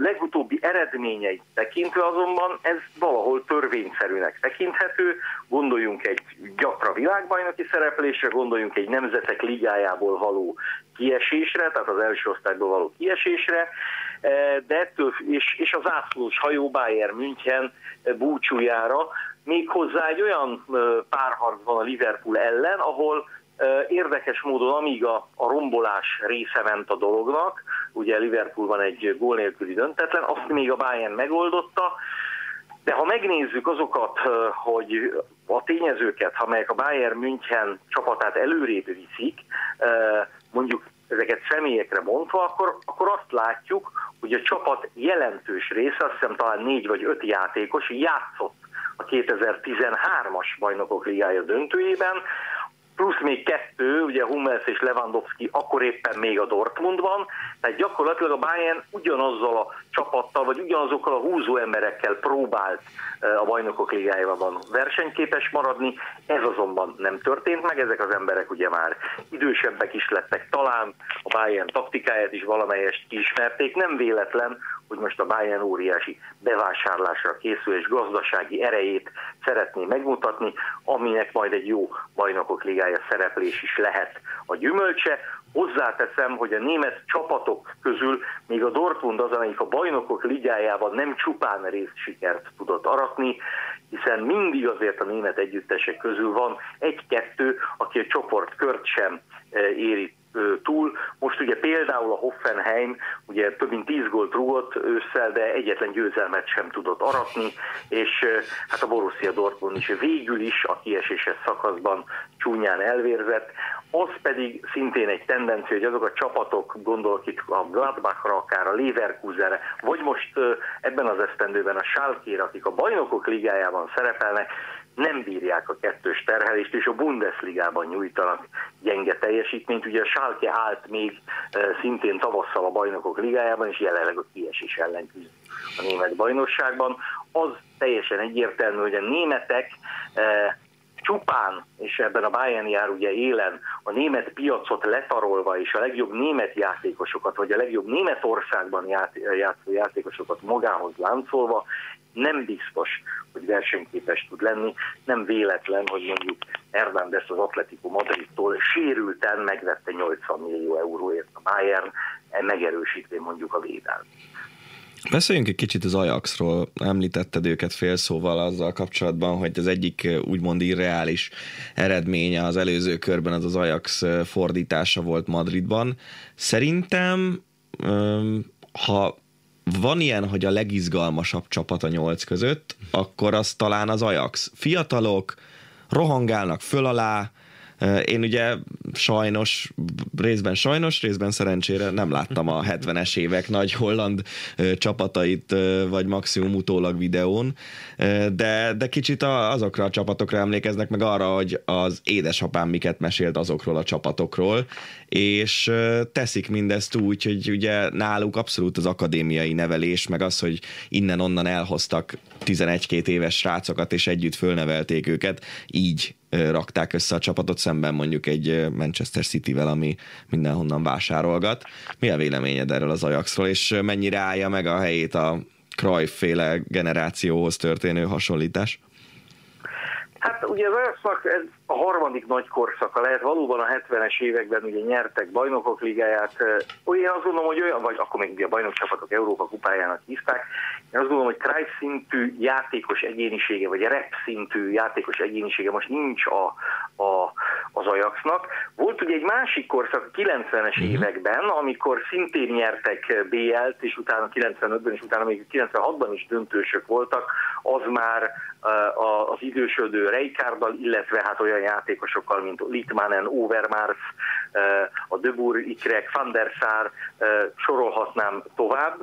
legutóbbi 0.00 0.58
eredményeit 0.62 1.42
tekintve 1.54 2.06
azonban 2.06 2.58
ez 2.62 2.76
valahol 2.98 3.44
törvényszerűnek 3.44 4.38
tekinthető. 4.40 5.16
Gondoljunk 5.48 6.06
egy 6.06 6.22
gyakra 6.56 6.92
világbajnoki 6.92 7.64
szereplésre, 7.70 8.28
gondoljunk 8.28 8.76
egy 8.76 8.88
nemzetek 8.88 9.42
ligájából 9.42 10.18
való 10.18 10.56
kiesésre, 10.96 11.70
tehát 11.70 11.88
az 11.88 11.98
első 11.98 12.30
osztályból 12.30 12.68
való 12.68 12.92
kiesésre, 12.98 13.68
de 14.66 14.80
ettől, 14.80 15.12
és, 15.30 15.56
és 15.58 15.72
az 15.72 15.90
ászlós 15.90 16.38
hajó 16.38 16.70
Bayern 16.70 17.16
München 17.16 17.72
búcsújára, 18.18 19.08
méghozzá 19.44 20.06
egy 20.08 20.20
olyan 20.20 20.64
párharc 21.08 21.62
van 21.64 21.76
a 21.76 21.82
Liverpool 21.82 22.38
ellen, 22.38 22.78
ahol 22.78 23.28
Érdekes 23.88 24.42
módon, 24.42 24.72
amíg 24.72 25.04
a, 25.04 25.28
a 25.36 25.48
rombolás 25.48 26.20
része 26.26 26.62
ment 26.64 26.90
a 26.90 26.96
dolognak, 26.96 27.62
ugye 27.92 28.18
Liverpoolban 28.18 28.80
egy 28.80 29.16
gól 29.18 29.36
nélküli 29.36 29.74
döntetlen, 29.74 30.22
azt 30.22 30.48
még 30.48 30.70
a 30.70 30.76
Bayern 30.76 31.14
megoldotta, 31.14 31.92
de 32.84 32.92
ha 32.92 33.04
megnézzük 33.04 33.68
azokat, 33.68 34.18
hogy 34.54 35.22
a 35.46 35.62
tényezőket, 35.62 36.34
amelyek 36.38 36.70
a 36.70 36.74
Bayern 36.74 37.18
München 37.18 37.80
csapatát 37.88 38.36
előrébb 38.36 38.84
viszik, 38.84 39.40
mondjuk 40.52 40.82
ezeket 41.08 41.40
személyekre 41.48 42.00
mondva, 42.00 42.44
akkor, 42.44 42.78
akkor 42.84 43.08
azt 43.08 43.32
látjuk, 43.32 43.92
hogy 44.20 44.32
a 44.32 44.42
csapat 44.42 44.88
jelentős 44.94 45.70
része, 45.70 45.96
azt 45.98 46.12
hiszem 46.12 46.36
talán 46.36 46.62
négy 46.62 46.86
vagy 46.86 47.04
öt 47.04 47.24
játékos 47.24 47.90
játszott 47.90 48.54
a 48.96 49.04
2013-as 49.04 50.46
bajnokok 50.58 51.06
ligája 51.06 51.42
döntőjében, 51.42 52.16
plusz 53.00 53.20
még 53.20 53.44
kettő, 53.44 54.02
ugye 54.02 54.24
Hummels 54.24 54.66
és 54.66 54.80
Lewandowski 54.80 55.48
akkor 55.52 55.82
éppen 55.82 56.18
még 56.18 56.40
a 56.40 56.46
Dortmundban, 56.46 57.26
tehát 57.60 57.76
gyakorlatilag 57.76 58.32
a 58.32 58.36
Bayern 58.36 58.82
ugyanazzal 58.90 59.56
a 59.56 59.66
csapattal, 59.90 60.44
vagy 60.44 60.58
ugyanazokkal 60.58 61.14
a 61.14 61.18
húzó 61.18 61.56
emberekkel 61.56 62.14
próbált 62.14 62.80
a 63.20 63.44
bajnokok 63.44 63.92
ligájában 63.92 64.58
versenyképes 64.72 65.50
maradni, 65.50 65.94
ez 66.26 66.42
azonban 66.42 66.94
nem 66.98 67.20
történt 67.20 67.62
meg, 67.62 67.78
ezek 67.78 68.00
az 68.04 68.14
emberek 68.14 68.50
ugye 68.50 68.68
már 68.68 68.96
idősebbek 69.30 69.94
is 69.94 70.08
lettek, 70.10 70.48
talán 70.50 70.94
a 71.22 71.38
Bayern 71.38 71.66
taktikáját 71.66 72.32
is 72.32 72.44
valamelyest 72.44 73.04
ismerték, 73.08 73.74
nem 73.74 73.96
véletlen, 73.96 74.58
hogy 74.90 74.98
most 74.98 75.20
a 75.20 75.26
Bayern 75.26 75.62
óriási 75.62 76.20
bevásárlásra 76.38 77.36
készül 77.36 77.78
és 77.78 77.88
gazdasági 77.88 78.62
erejét 78.62 79.10
szeretné 79.44 79.84
megmutatni, 79.84 80.52
aminek 80.84 81.32
majd 81.32 81.52
egy 81.52 81.66
jó 81.66 81.90
bajnokok 82.14 82.64
ligája 82.64 82.98
szereplés 83.10 83.62
is 83.62 83.76
lehet 83.78 84.20
a 84.46 84.56
gyümölcse. 84.56 85.18
Hozzáteszem, 85.52 86.36
hogy 86.36 86.52
a 86.52 86.58
német 86.58 87.02
csapatok 87.06 87.70
közül 87.82 88.20
még 88.46 88.64
a 88.64 88.70
Dortmund 88.70 89.20
az, 89.20 89.32
amelyik 89.32 89.60
a 89.60 89.68
bajnokok 89.68 90.24
ligájában 90.24 90.94
nem 90.94 91.16
csupán 91.16 91.62
részsikert 91.62 92.46
tudott 92.56 92.86
aratni, 92.86 93.36
hiszen 93.90 94.20
mindig 94.20 94.68
azért 94.68 95.00
a 95.00 95.04
német 95.04 95.38
együttesek 95.38 95.96
közül 95.96 96.32
van 96.32 96.56
egy-kettő, 96.78 97.58
aki 97.76 97.98
a 97.98 98.06
csoportkört 98.06 98.86
sem 98.86 99.20
eh, 99.50 99.62
éri 99.62 100.18
túl. 100.62 100.92
Most 101.18 101.40
ugye 101.40 101.56
például 101.56 102.12
a 102.12 102.16
Hoffenheim 102.16 102.96
ugye 103.26 103.52
több 103.56 103.70
mint 103.70 103.86
10 103.86 104.08
gólt 104.10 104.32
rúgott 104.32 104.76
ősszel, 104.76 105.32
de 105.32 105.52
egyetlen 105.52 105.92
győzelmet 105.92 106.46
sem 106.46 106.70
tudott 106.70 107.00
aratni, 107.00 107.52
és 107.88 108.26
hát 108.68 108.82
a 108.82 108.86
Borussia 108.86 109.32
Dortmund 109.32 109.76
is 109.76 109.92
végül 110.00 110.40
is 110.40 110.64
a 110.64 110.80
kieséses 110.80 111.36
szakaszban 111.44 112.04
csúnyán 112.38 112.80
elvérzett. 112.80 113.50
Az 113.90 114.08
pedig 114.22 114.66
szintén 114.72 115.08
egy 115.08 115.24
tendencia, 115.24 115.76
hogy 115.76 115.84
azok 115.84 116.04
a 116.04 116.12
csapatok, 116.12 116.74
gondolok 116.82 117.26
itt 117.26 117.42
a 117.46 117.66
Gladbachra, 117.70 118.36
akár 118.36 118.66
a 118.66 118.74
Leverkusenre, 118.74 119.60
vagy 119.80 120.00
most 120.00 120.38
ebben 120.80 121.06
az 121.06 121.18
esztendőben 121.20 121.76
a 121.76 121.82
Schalke, 121.82 122.42
akik 122.42 122.66
a 122.66 122.74
bajnokok 122.74 123.26
ligájában 123.26 123.90
szerepelnek, 123.94 124.50
nem 124.94 125.22
bírják 125.22 125.68
a 125.68 125.76
kettős 125.80 126.24
terhelést, 126.24 126.74
és 126.74 126.86
a 126.86 126.94
Bundesligában 126.94 127.86
nyújtanak 127.86 128.48
gyenge 128.82 129.18
teljesítményt. 129.18 129.86
Ugye 129.86 130.00
a 130.00 130.04
Schalke 130.04 130.50
állt 130.50 130.86
még 130.88 131.20
eh, 131.50 131.62
szintén 131.80 132.18
tavasszal 132.18 132.64
a 132.64 132.70
bajnokok 132.70 133.18
ligájában, 133.18 133.68
és 133.68 133.80
jelenleg 133.80 134.18
a 134.18 134.24
kiesés 134.32 134.76
ellen 134.76 135.06
küzd 135.06 135.30
a 135.78 135.82
német 135.82 136.16
bajnokságban. 136.16 136.96
Az 137.32 137.50
teljesen 137.78 138.18
egyértelmű, 138.18 138.80
hogy 138.80 138.94
a 138.94 139.00
németek 139.00 139.70
eh, 140.14 140.54
csupán, 141.02 141.64
és 141.78 141.98
ebben 141.98 142.24
a 142.24 142.30
Bayern 142.30 142.66
jár 142.66 142.88
ugye 142.88 143.12
élen, 143.12 143.60
a 143.82 143.90
német 143.90 144.28
piacot 144.28 144.84
letarolva, 144.84 145.58
és 145.58 145.74
a 145.74 145.80
legjobb 145.80 146.12
német 146.12 146.54
játékosokat, 146.54 147.36
vagy 147.36 147.52
a 147.52 147.56
legjobb 147.56 147.86
Németországban 147.86 148.86
játszó 149.38 149.72
játékosokat 149.72 150.42
magához 150.42 150.92
láncolva, 150.96 151.64
nem 152.12 152.44
biztos, 152.44 152.88
hogy 153.32 153.46
versenyképes 153.46 154.26
tud 154.28 154.42
lenni. 154.42 154.74
Nem 155.04 155.24
véletlen, 155.24 155.84
hogy 155.86 156.02
mondjuk 156.06 156.36
Hernández 156.70 157.22
az 157.26 157.38
Atletico 157.38 157.88
Madridtól 157.88 158.56
sérülten 158.74 159.38
megvette 159.38 159.92
80 159.92 160.40
millió 160.40 160.78
euróért 160.78 161.28
a 161.32 161.40
Bayern, 161.42 161.90
megerősítve 162.40 163.20
mondjuk 163.20 163.54
a 163.54 163.60
védelmet. 163.60 164.06
Beszéljünk 165.10 165.48
egy 165.48 165.54
kicsit 165.54 165.84
az 165.84 165.94
Ajaxról. 165.94 166.68
Említetted 166.74 167.46
őket 167.46 167.72
félszóval 167.72 168.38
azzal 168.38 168.72
kapcsolatban, 168.72 169.38
hogy 169.38 169.58
az 169.58 169.66
egyik 169.66 170.08
úgymond 170.24 170.60
irreális 170.60 171.30
eredménye 171.74 172.44
az 172.44 172.56
előző 172.56 172.96
körben 172.96 173.32
az 173.32 173.44
az 173.44 173.56
Ajax 173.56 174.02
fordítása 174.24 175.02
volt 175.02 175.26
Madridban. 175.26 175.96
Szerintem 176.34 177.42
ha 178.86 179.18
van 179.80 180.00
ilyen, 180.00 180.28
hogy 180.28 180.44
a 180.44 180.50
legizgalmasabb 180.50 181.44
csapat 181.48 181.82
a 181.82 181.88
nyolc 181.88 182.24
között, 182.24 182.76
akkor 182.90 183.34
az 183.34 183.54
talán 183.54 183.88
az 183.88 184.02
Ajax. 184.02 184.50
Fiatalok, 184.54 185.34
rohangálnak 185.88 186.60
föl 186.60 186.86
alá, 186.86 187.30
én 188.04 188.22
ugye 188.22 188.54
sajnos, 188.92 189.72
részben 190.16 190.54
sajnos, 190.54 191.02
részben 191.02 191.30
szerencsére 191.30 191.90
nem 191.90 192.10
láttam 192.10 192.48
a 192.48 192.62
70-es 192.62 193.16
évek 193.16 193.48
nagy 193.48 193.72
holland 193.72 194.22
csapatait, 194.74 195.54
vagy 195.88 196.06
maximum 196.06 196.54
utólag 196.54 196.98
videón, 196.98 197.54
de, 198.32 198.74
de 198.78 198.88
kicsit 198.88 199.22
azokra 199.22 199.84
a 199.84 199.90
csapatokra 199.90 200.38
emlékeznek 200.38 200.88
meg 200.88 201.02
arra, 201.02 201.34
hogy 201.34 201.60
az 201.64 202.00
édesapám 202.04 202.68
miket 202.68 203.00
mesélt 203.00 203.36
azokról 203.36 203.76
a 203.76 203.84
csapatokról, 203.84 204.66
és 205.08 205.72
teszik 206.12 206.48
mindezt 206.48 206.94
úgy, 206.94 207.22
hogy 207.22 207.50
ugye 207.50 207.90
náluk 207.90 208.36
abszolút 208.36 208.76
az 208.76 208.86
akadémiai 208.86 209.52
nevelés, 209.52 210.06
meg 210.06 210.22
az, 210.22 210.38
hogy 210.38 210.60
innen-onnan 210.88 211.46
elhoztak 211.46 212.18
11-2 212.44 213.06
éves 213.06 213.38
srácokat, 213.38 213.92
és 213.92 214.06
együtt 214.06 214.34
fölnevelték 214.34 215.06
őket, 215.06 215.44
így 215.66 216.14
rakták 216.30 216.92
össze 216.92 217.14
a 217.14 217.18
csapatot 217.18 217.58
szemben 217.58 217.94
mondjuk 217.94 218.26
egy 218.26 218.66
Manchester 218.72 219.24
City-vel, 219.24 219.68
ami 219.68 219.96
mindenhonnan 220.30 220.82
vásárolgat. 220.82 221.64
Mi 221.98 222.10
a 222.10 222.16
véleményed 222.16 222.70
erről 222.70 222.90
az 222.90 223.04
Ajaxról, 223.04 223.48
és 223.48 223.78
mennyire 223.82 224.18
állja 224.18 224.48
meg 224.48 224.66
a 224.66 224.78
helyét 224.78 225.14
a 225.14 225.42
Cruyff-féle 225.76 226.62
generációhoz 226.66 227.56
történő 227.56 228.04
hasonlítás? 228.04 228.80
Hát 230.20 230.48
ugye 230.48 230.68
az 230.68 230.74
Ajaxnak 230.74 231.24
ez 231.24 231.42
a 231.66 231.74
harmadik 231.74 232.26
nagy 232.26 232.48
korszaka 232.48 233.00
lehet, 233.00 233.20
valóban 233.20 233.60
a 233.60 233.66
70-es 233.66 234.20
években 234.20 234.62
ugye 234.62 234.80
nyertek 234.80 235.30
bajnokok 235.30 235.80
ligáját, 235.80 236.36
olyan 236.84 237.14
azt 237.14 237.24
gondolom, 237.24 237.46
hogy 237.46 237.60
olyan, 237.60 237.82
vagy 237.82 237.96
akkor 237.98 238.20
még 238.20 238.32
ugye 238.32 238.44
a 238.44 238.48
bajnokcsapatok 238.48 239.12
Európa 239.12 239.44
kupájának 239.44 240.00
hívták, 240.06 240.46
én 240.92 241.00
azt 241.00 241.08
gondolom, 241.08 241.24
hogy 241.24 241.36
Cruyff 241.36 241.68
szintű 241.78 242.34
játékos 242.38 243.00
egyénisége, 243.00 243.68
vagy 243.68 243.80
rep 243.80 244.12
szintű 244.24 244.70
játékos 244.70 245.18
egyénisége 245.18 245.70
most 245.70 245.88
nincs 245.88 246.26
a, 246.26 246.44
a, 247.02 247.32
az 247.72 247.86
Ajaxnak. 247.86 248.46
Volt 248.76 249.02
ugye 249.02 249.14
egy 249.14 249.22
másik 249.22 249.66
korszak 249.66 250.10
a 250.12 250.20
90-es 250.20 250.68
uh-huh. 250.68 250.90
években, 250.92 251.48
amikor 251.48 252.02
szintén 252.10 252.52
nyertek 252.52 253.26
BL-t, 253.28 253.82
és 253.82 253.96
utána 253.96 254.28
95-ben, 254.34 254.92
és 254.92 255.00
utána 255.00 255.24
még 255.24 255.46
96-ban 255.52 256.10
is 256.12 256.26
döntősök 256.26 256.86
voltak, 256.86 257.32
az 257.62 257.82
már 257.86 258.30
az 259.30 259.36
idősödő 259.38 260.08
Reikárdal, 260.08 260.74
illetve 260.74 261.22
hát 261.24 261.40
olyan 261.40 261.60
játékosokkal, 261.60 262.40
mint 262.40 262.60
Litmanen, 262.68 263.26
Overmars, 263.26 263.98
a 265.08 265.16
Debur 265.16 265.58
Ikrek, 265.58 266.10
Van 266.12 266.32
der 266.32 266.50
Sar, 266.60 266.90
sorolhatnám 267.56 268.42
tovább. 268.56 268.96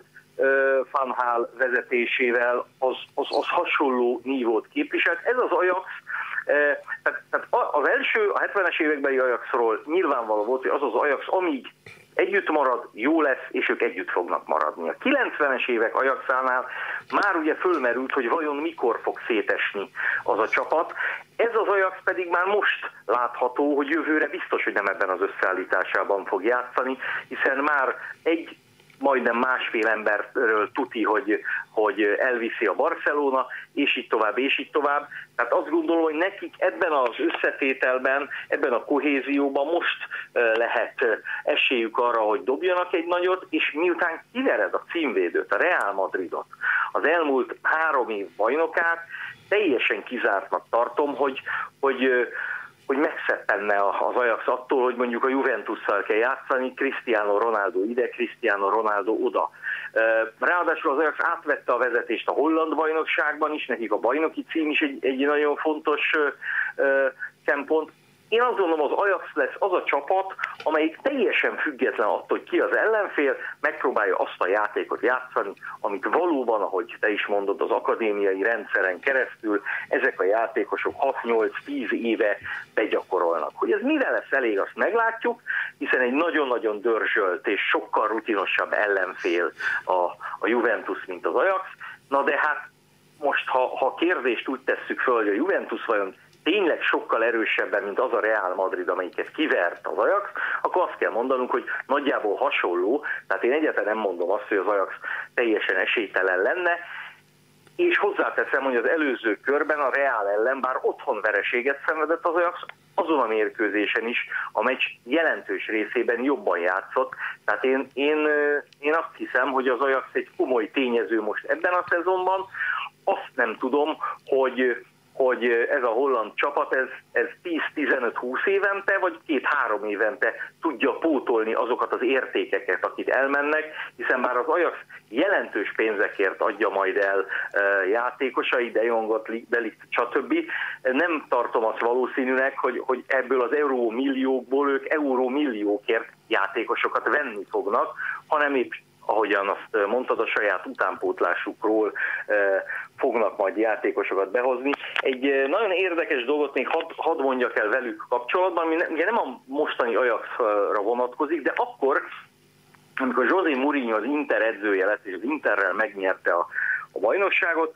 Van 0.91 1.11
Hal 1.11 1.49
vezetésével 1.57 2.65
az, 2.79 2.95
az, 3.13 3.27
az 3.29 3.47
hasonló 3.47 4.21
nívót 4.23 4.67
képviselt. 4.67 5.19
Ez 5.23 5.37
az 5.37 5.51
Ajax, 5.51 5.89
tehát 7.03 7.47
az 7.49 7.87
első, 7.87 8.29
a 8.29 8.39
70-es 8.39 8.79
évekbeli 8.79 9.17
Ajaxról 9.17 9.81
nyilvánvaló 9.85 10.43
volt, 10.43 10.61
hogy 10.61 10.71
az 10.71 10.81
az 10.81 10.93
Ajax, 10.93 11.25
amíg 11.27 11.67
együtt 12.17 12.49
marad, 12.49 12.89
jó 12.93 13.21
lesz, 13.21 13.45
és 13.49 13.69
ők 13.69 13.81
együtt 13.81 14.09
fognak 14.09 14.47
maradni. 14.47 14.89
A 14.89 14.95
90-es 15.03 15.67
évek 15.67 15.95
Ajaxánál 15.95 16.65
már 17.11 17.35
ugye 17.35 17.55
fölmerült, 17.55 18.11
hogy 18.11 18.29
vajon 18.29 18.55
mikor 18.55 18.99
fog 19.03 19.19
szétesni 19.27 19.91
az 20.23 20.39
a 20.39 20.47
csapat. 20.47 20.93
Ez 21.35 21.55
az 21.55 21.67
Ajax 21.67 21.97
pedig 22.03 22.29
már 22.29 22.45
most 22.45 22.91
látható, 23.05 23.75
hogy 23.75 23.89
jövőre 23.89 24.27
biztos, 24.27 24.63
hogy 24.63 24.73
nem 24.73 24.85
ebben 24.85 25.09
az 25.09 25.21
összeállításában 25.21 26.25
fog 26.25 26.43
játszani, 26.43 26.97
hiszen 27.27 27.57
már 27.57 27.95
egy 28.23 28.57
majdnem 28.99 29.37
másfél 29.37 29.87
emberről 29.87 30.71
tuti, 30.71 31.03
hogy, 31.03 31.39
hogy 31.69 32.01
elviszi 32.01 32.65
a 32.65 32.73
Barcelona, 32.73 33.45
és 33.73 33.97
így 33.97 34.07
tovább, 34.07 34.37
és 34.37 34.59
így 34.59 34.71
tovább. 34.71 35.07
Tehát 35.35 35.53
azt 35.53 35.69
gondolom, 35.69 36.03
hogy 36.03 36.15
nekik 36.15 36.53
ebben 36.57 36.91
az 36.91 37.15
összetételben, 37.17 38.29
ebben 38.47 38.73
a 38.73 38.83
kohézióban 38.83 39.65
most 39.65 39.97
lehet 40.53 41.05
esélyük 41.43 41.97
arra, 41.97 42.21
hogy 42.21 42.43
dobjanak 42.43 42.93
egy 42.93 43.05
nagyot, 43.05 43.45
és 43.49 43.71
miután 43.73 44.21
kivered 44.33 44.73
a 44.73 44.83
címvédőt, 44.91 45.53
a 45.53 45.57
Real 45.57 45.93
Madridot, 45.93 46.47
az 46.91 47.03
elmúlt 47.03 47.55
három 47.61 48.09
év 48.09 48.27
bajnokát, 48.35 48.99
teljesen 49.49 50.03
kizártnak 50.03 50.65
tartom, 50.69 51.15
hogy, 51.15 51.41
hogy 51.79 52.27
hogy 52.87 52.97
megszeppenne 52.97 53.75
az 54.09 54.15
Ajax 54.15 54.47
attól, 54.47 54.83
hogy 54.83 54.95
mondjuk 54.95 55.23
a 55.23 55.29
Juventusszal 55.29 56.03
kell 56.03 56.17
játszani, 56.17 56.73
Cristiano 56.73 57.37
Ronaldo 57.37 57.83
ide, 57.83 58.09
Cristiano 58.09 58.69
Ronaldo 58.69 59.11
oda. 59.11 59.49
Ráadásul 60.39 60.91
az 60.91 60.97
Ajax 60.97 61.17
átvette 61.19 61.73
a 61.73 61.77
vezetést 61.77 62.27
a 62.27 62.31
holland 62.31 62.75
bajnokságban 62.75 63.53
is, 63.53 63.65
nekik 63.65 63.91
a 63.91 63.97
bajnoki 63.97 64.45
cím 64.49 64.69
is 64.69 64.79
egy, 64.79 65.05
egy 65.05 65.25
nagyon 65.25 65.55
fontos 65.55 66.01
szempont. 67.45 67.91
Én 68.29 68.41
azt 68.41 68.57
gondolom, 68.57 68.91
az 68.91 68.99
Ajax 68.99 69.25
lesz 69.33 69.55
az 69.59 69.73
a 69.73 69.83
csapat, 69.83 70.35
amelyik 70.63 70.99
teljesen 71.01 71.57
független 71.57 72.07
attól, 72.07 72.37
hogy 72.37 72.43
ki 72.43 72.59
az 72.59 72.75
ellenfél, 72.75 73.35
megpróbálja 73.61 74.15
azt 74.15 74.35
a 74.37 74.47
játékot 74.47 75.01
játszani, 75.01 75.53
amit 75.79 76.05
valóban, 76.05 76.61
ahogy 76.61 76.95
te 76.99 77.09
is 77.09 77.25
mondod, 77.25 77.61
az 77.61 77.69
akadémiai 77.69 78.43
rendszeren 78.43 78.99
keresztül 78.99 79.61
ezek 79.89 80.19
a 80.19 80.23
játékosok 80.23 80.93
6-8-10 81.23 81.91
éve 81.91 82.37
begyakorolnak. 82.73 83.51
Hogy 83.53 83.71
ez 83.71 83.81
mire 83.81 84.09
lesz 84.09 84.31
elég, 84.31 84.59
azt 84.59 84.75
meglátjuk, 84.75 85.41
hiszen 85.77 85.99
egy 85.99 86.13
nagyon-nagyon 86.13 86.81
dörzsölt 86.81 87.47
és 87.47 87.61
sokkal 87.61 88.07
rutinosabb 88.07 88.73
ellenfél 88.73 89.51
a, 89.85 90.01
a 90.39 90.47
Juventus, 90.47 91.05
mint 91.05 91.25
az 91.25 91.35
Ajax. 91.35 91.63
Na 92.09 92.23
de 92.23 92.37
hát 92.37 92.69
most, 93.19 93.47
ha, 93.47 93.77
ha 93.77 93.93
kérdést 93.93 94.47
úgy 94.47 94.59
tesszük 94.59 94.99
föl, 94.99 95.15
hogy 95.15 95.27
a 95.27 95.33
Juventus 95.33 95.85
vajon 95.85 96.15
tényleg 96.51 96.81
sokkal 96.81 97.23
erősebben, 97.23 97.83
mint 97.83 97.99
az 97.99 98.13
a 98.13 98.19
Real 98.19 98.53
Madrid, 98.55 98.89
amelyiket 98.89 99.31
kivert 99.31 99.87
az 99.87 99.97
Ajax, 99.97 100.29
akkor 100.61 100.81
azt 100.81 100.97
kell 100.97 101.11
mondanunk, 101.11 101.51
hogy 101.51 101.63
nagyjából 101.87 102.35
hasonló, 102.35 103.05
tehát 103.27 103.43
én 103.43 103.51
egyáltalán 103.51 103.93
nem 103.93 104.03
mondom 104.03 104.31
azt, 104.31 104.47
hogy 104.47 104.57
az 104.57 104.67
Ajax 104.67 104.93
teljesen 105.33 105.75
esélytelen 105.75 106.41
lenne, 106.41 106.71
és 107.75 107.97
hozzáteszem, 107.97 108.63
hogy 108.63 108.75
az 108.75 108.87
előző 108.87 109.39
körben 109.43 109.79
a 109.79 109.89
Real 109.89 110.27
ellen, 110.29 110.61
bár 110.61 110.79
otthon 110.81 111.21
vereséget 111.21 111.83
szenvedett 111.87 112.25
az 112.25 112.35
Ajax, 112.35 112.59
azon 112.95 113.19
a 113.19 113.27
mérkőzésen 113.27 114.07
is 114.07 114.27
a 114.51 114.63
meccs 114.63 114.83
jelentős 115.03 115.67
részében 115.67 116.23
jobban 116.23 116.59
játszott. 116.59 117.13
Tehát 117.45 117.63
én, 117.63 117.87
én, 117.93 118.27
én 118.79 118.93
azt 118.93 119.15
hiszem, 119.17 119.51
hogy 119.51 119.67
az 119.67 119.79
Ajax 119.79 120.07
egy 120.11 120.29
komoly 120.37 120.71
tényező 120.71 121.21
most 121.21 121.45
ebben 121.45 121.73
a 121.73 121.85
szezonban. 121.89 122.45
Azt 123.03 123.31
nem 123.35 123.57
tudom, 123.59 123.97
hogy 124.25 124.85
hogy 125.17 125.45
ez 125.69 125.83
a 125.83 125.87
holland 125.87 126.31
csapat, 126.35 126.75
ez, 126.75 126.87
ez 127.11 127.25
10-15-20 127.75 128.45
évente, 128.45 128.97
vagy 128.97 129.19
két-három 129.25 129.83
évente 129.83 130.33
tudja 130.61 130.91
pótolni 130.91 131.53
azokat 131.53 131.93
az 131.93 132.01
értékeket, 132.01 132.85
akit 132.85 133.09
elmennek, 133.09 133.65
hiszen 133.95 134.19
már 134.19 134.37
az 134.37 134.47
Ajax 134.47 134.77
jelentős 135.09 135.73
pénzekért 135.75 136.41
adja 136.41 136.69
majd 136.69 136.97
el 136.97 137.25
e, 137.51 137.87
játékosai, 137.87 138.71
De 138.71 138.83
Jongot, 138.83 139.49
Delikt, 139.49 139.81
stb. 139.89 140.33
Nem 140.81 141.25
tartom 141.29 141.65
azt 141.65 141.81
valószínűnek, 141.81 142.59
hogy, 142.59 142.81
hogy 142.85 143.03
ebből 143.07 143.41
az 143.41 143.53
euró 143.53 143.89
milliókból 143.89 144.69
ők 144.69 144.89
euró 144.89 145.29
milliókért 145.29 146.09
játékosokat 146.27 147.07
venni 147.07 147.45
fognak, 147.49 147.93
hanem 148.27 148.55
épp 148.55 148.71
ahogyan 149.07 149.47
azt 149.47 149.87
mondtad, 149.87 150.19
a 150.19 150.27
saját 150.27 150.65
utánpótlásukról 150.65 151.93
fognak 152.97 153.37
majd 153.37 153.57
játékosokat 153.57 154.31
behozni. 154.31 154.71
Egy 154.99 155.47
nagyon 155.47 155.71
érdekes 155.71 156.25
dolgot 156.25 156.53
még 156.53 156.67
hadd 156.67 156.91
had 156.95 157.21
mondjak 157.21 157.59
el 157.59 157.67
velük 157.67 158.05
kapcsolatban, 158.09 158.65
ami 158.65 158.75
ugye 158.89 159.05
nem 159.05 159.17
a 159.17 159.41
mostani 159.45 159.95
Ajaxra 159.95 160.81
vonatkozik, 160.81 161.41
de 161.41 161.53
akkor, 161.55 162.01
amikor 162.95 163.25
José 163.25 163.53
Mourinho 163.53 163.97
az 163.97 164.03
Inter 164.03 164.41
edzője 164.41 164.85
lett, 164.85 165.05
és 165.05 165.13
az 165.13 165.23
Interrel 165.23 165.73
megnyerte 165.73 166.31
a, 166.33 166.47
a 166.91 166.99
bajnokságot, 166.99 167.75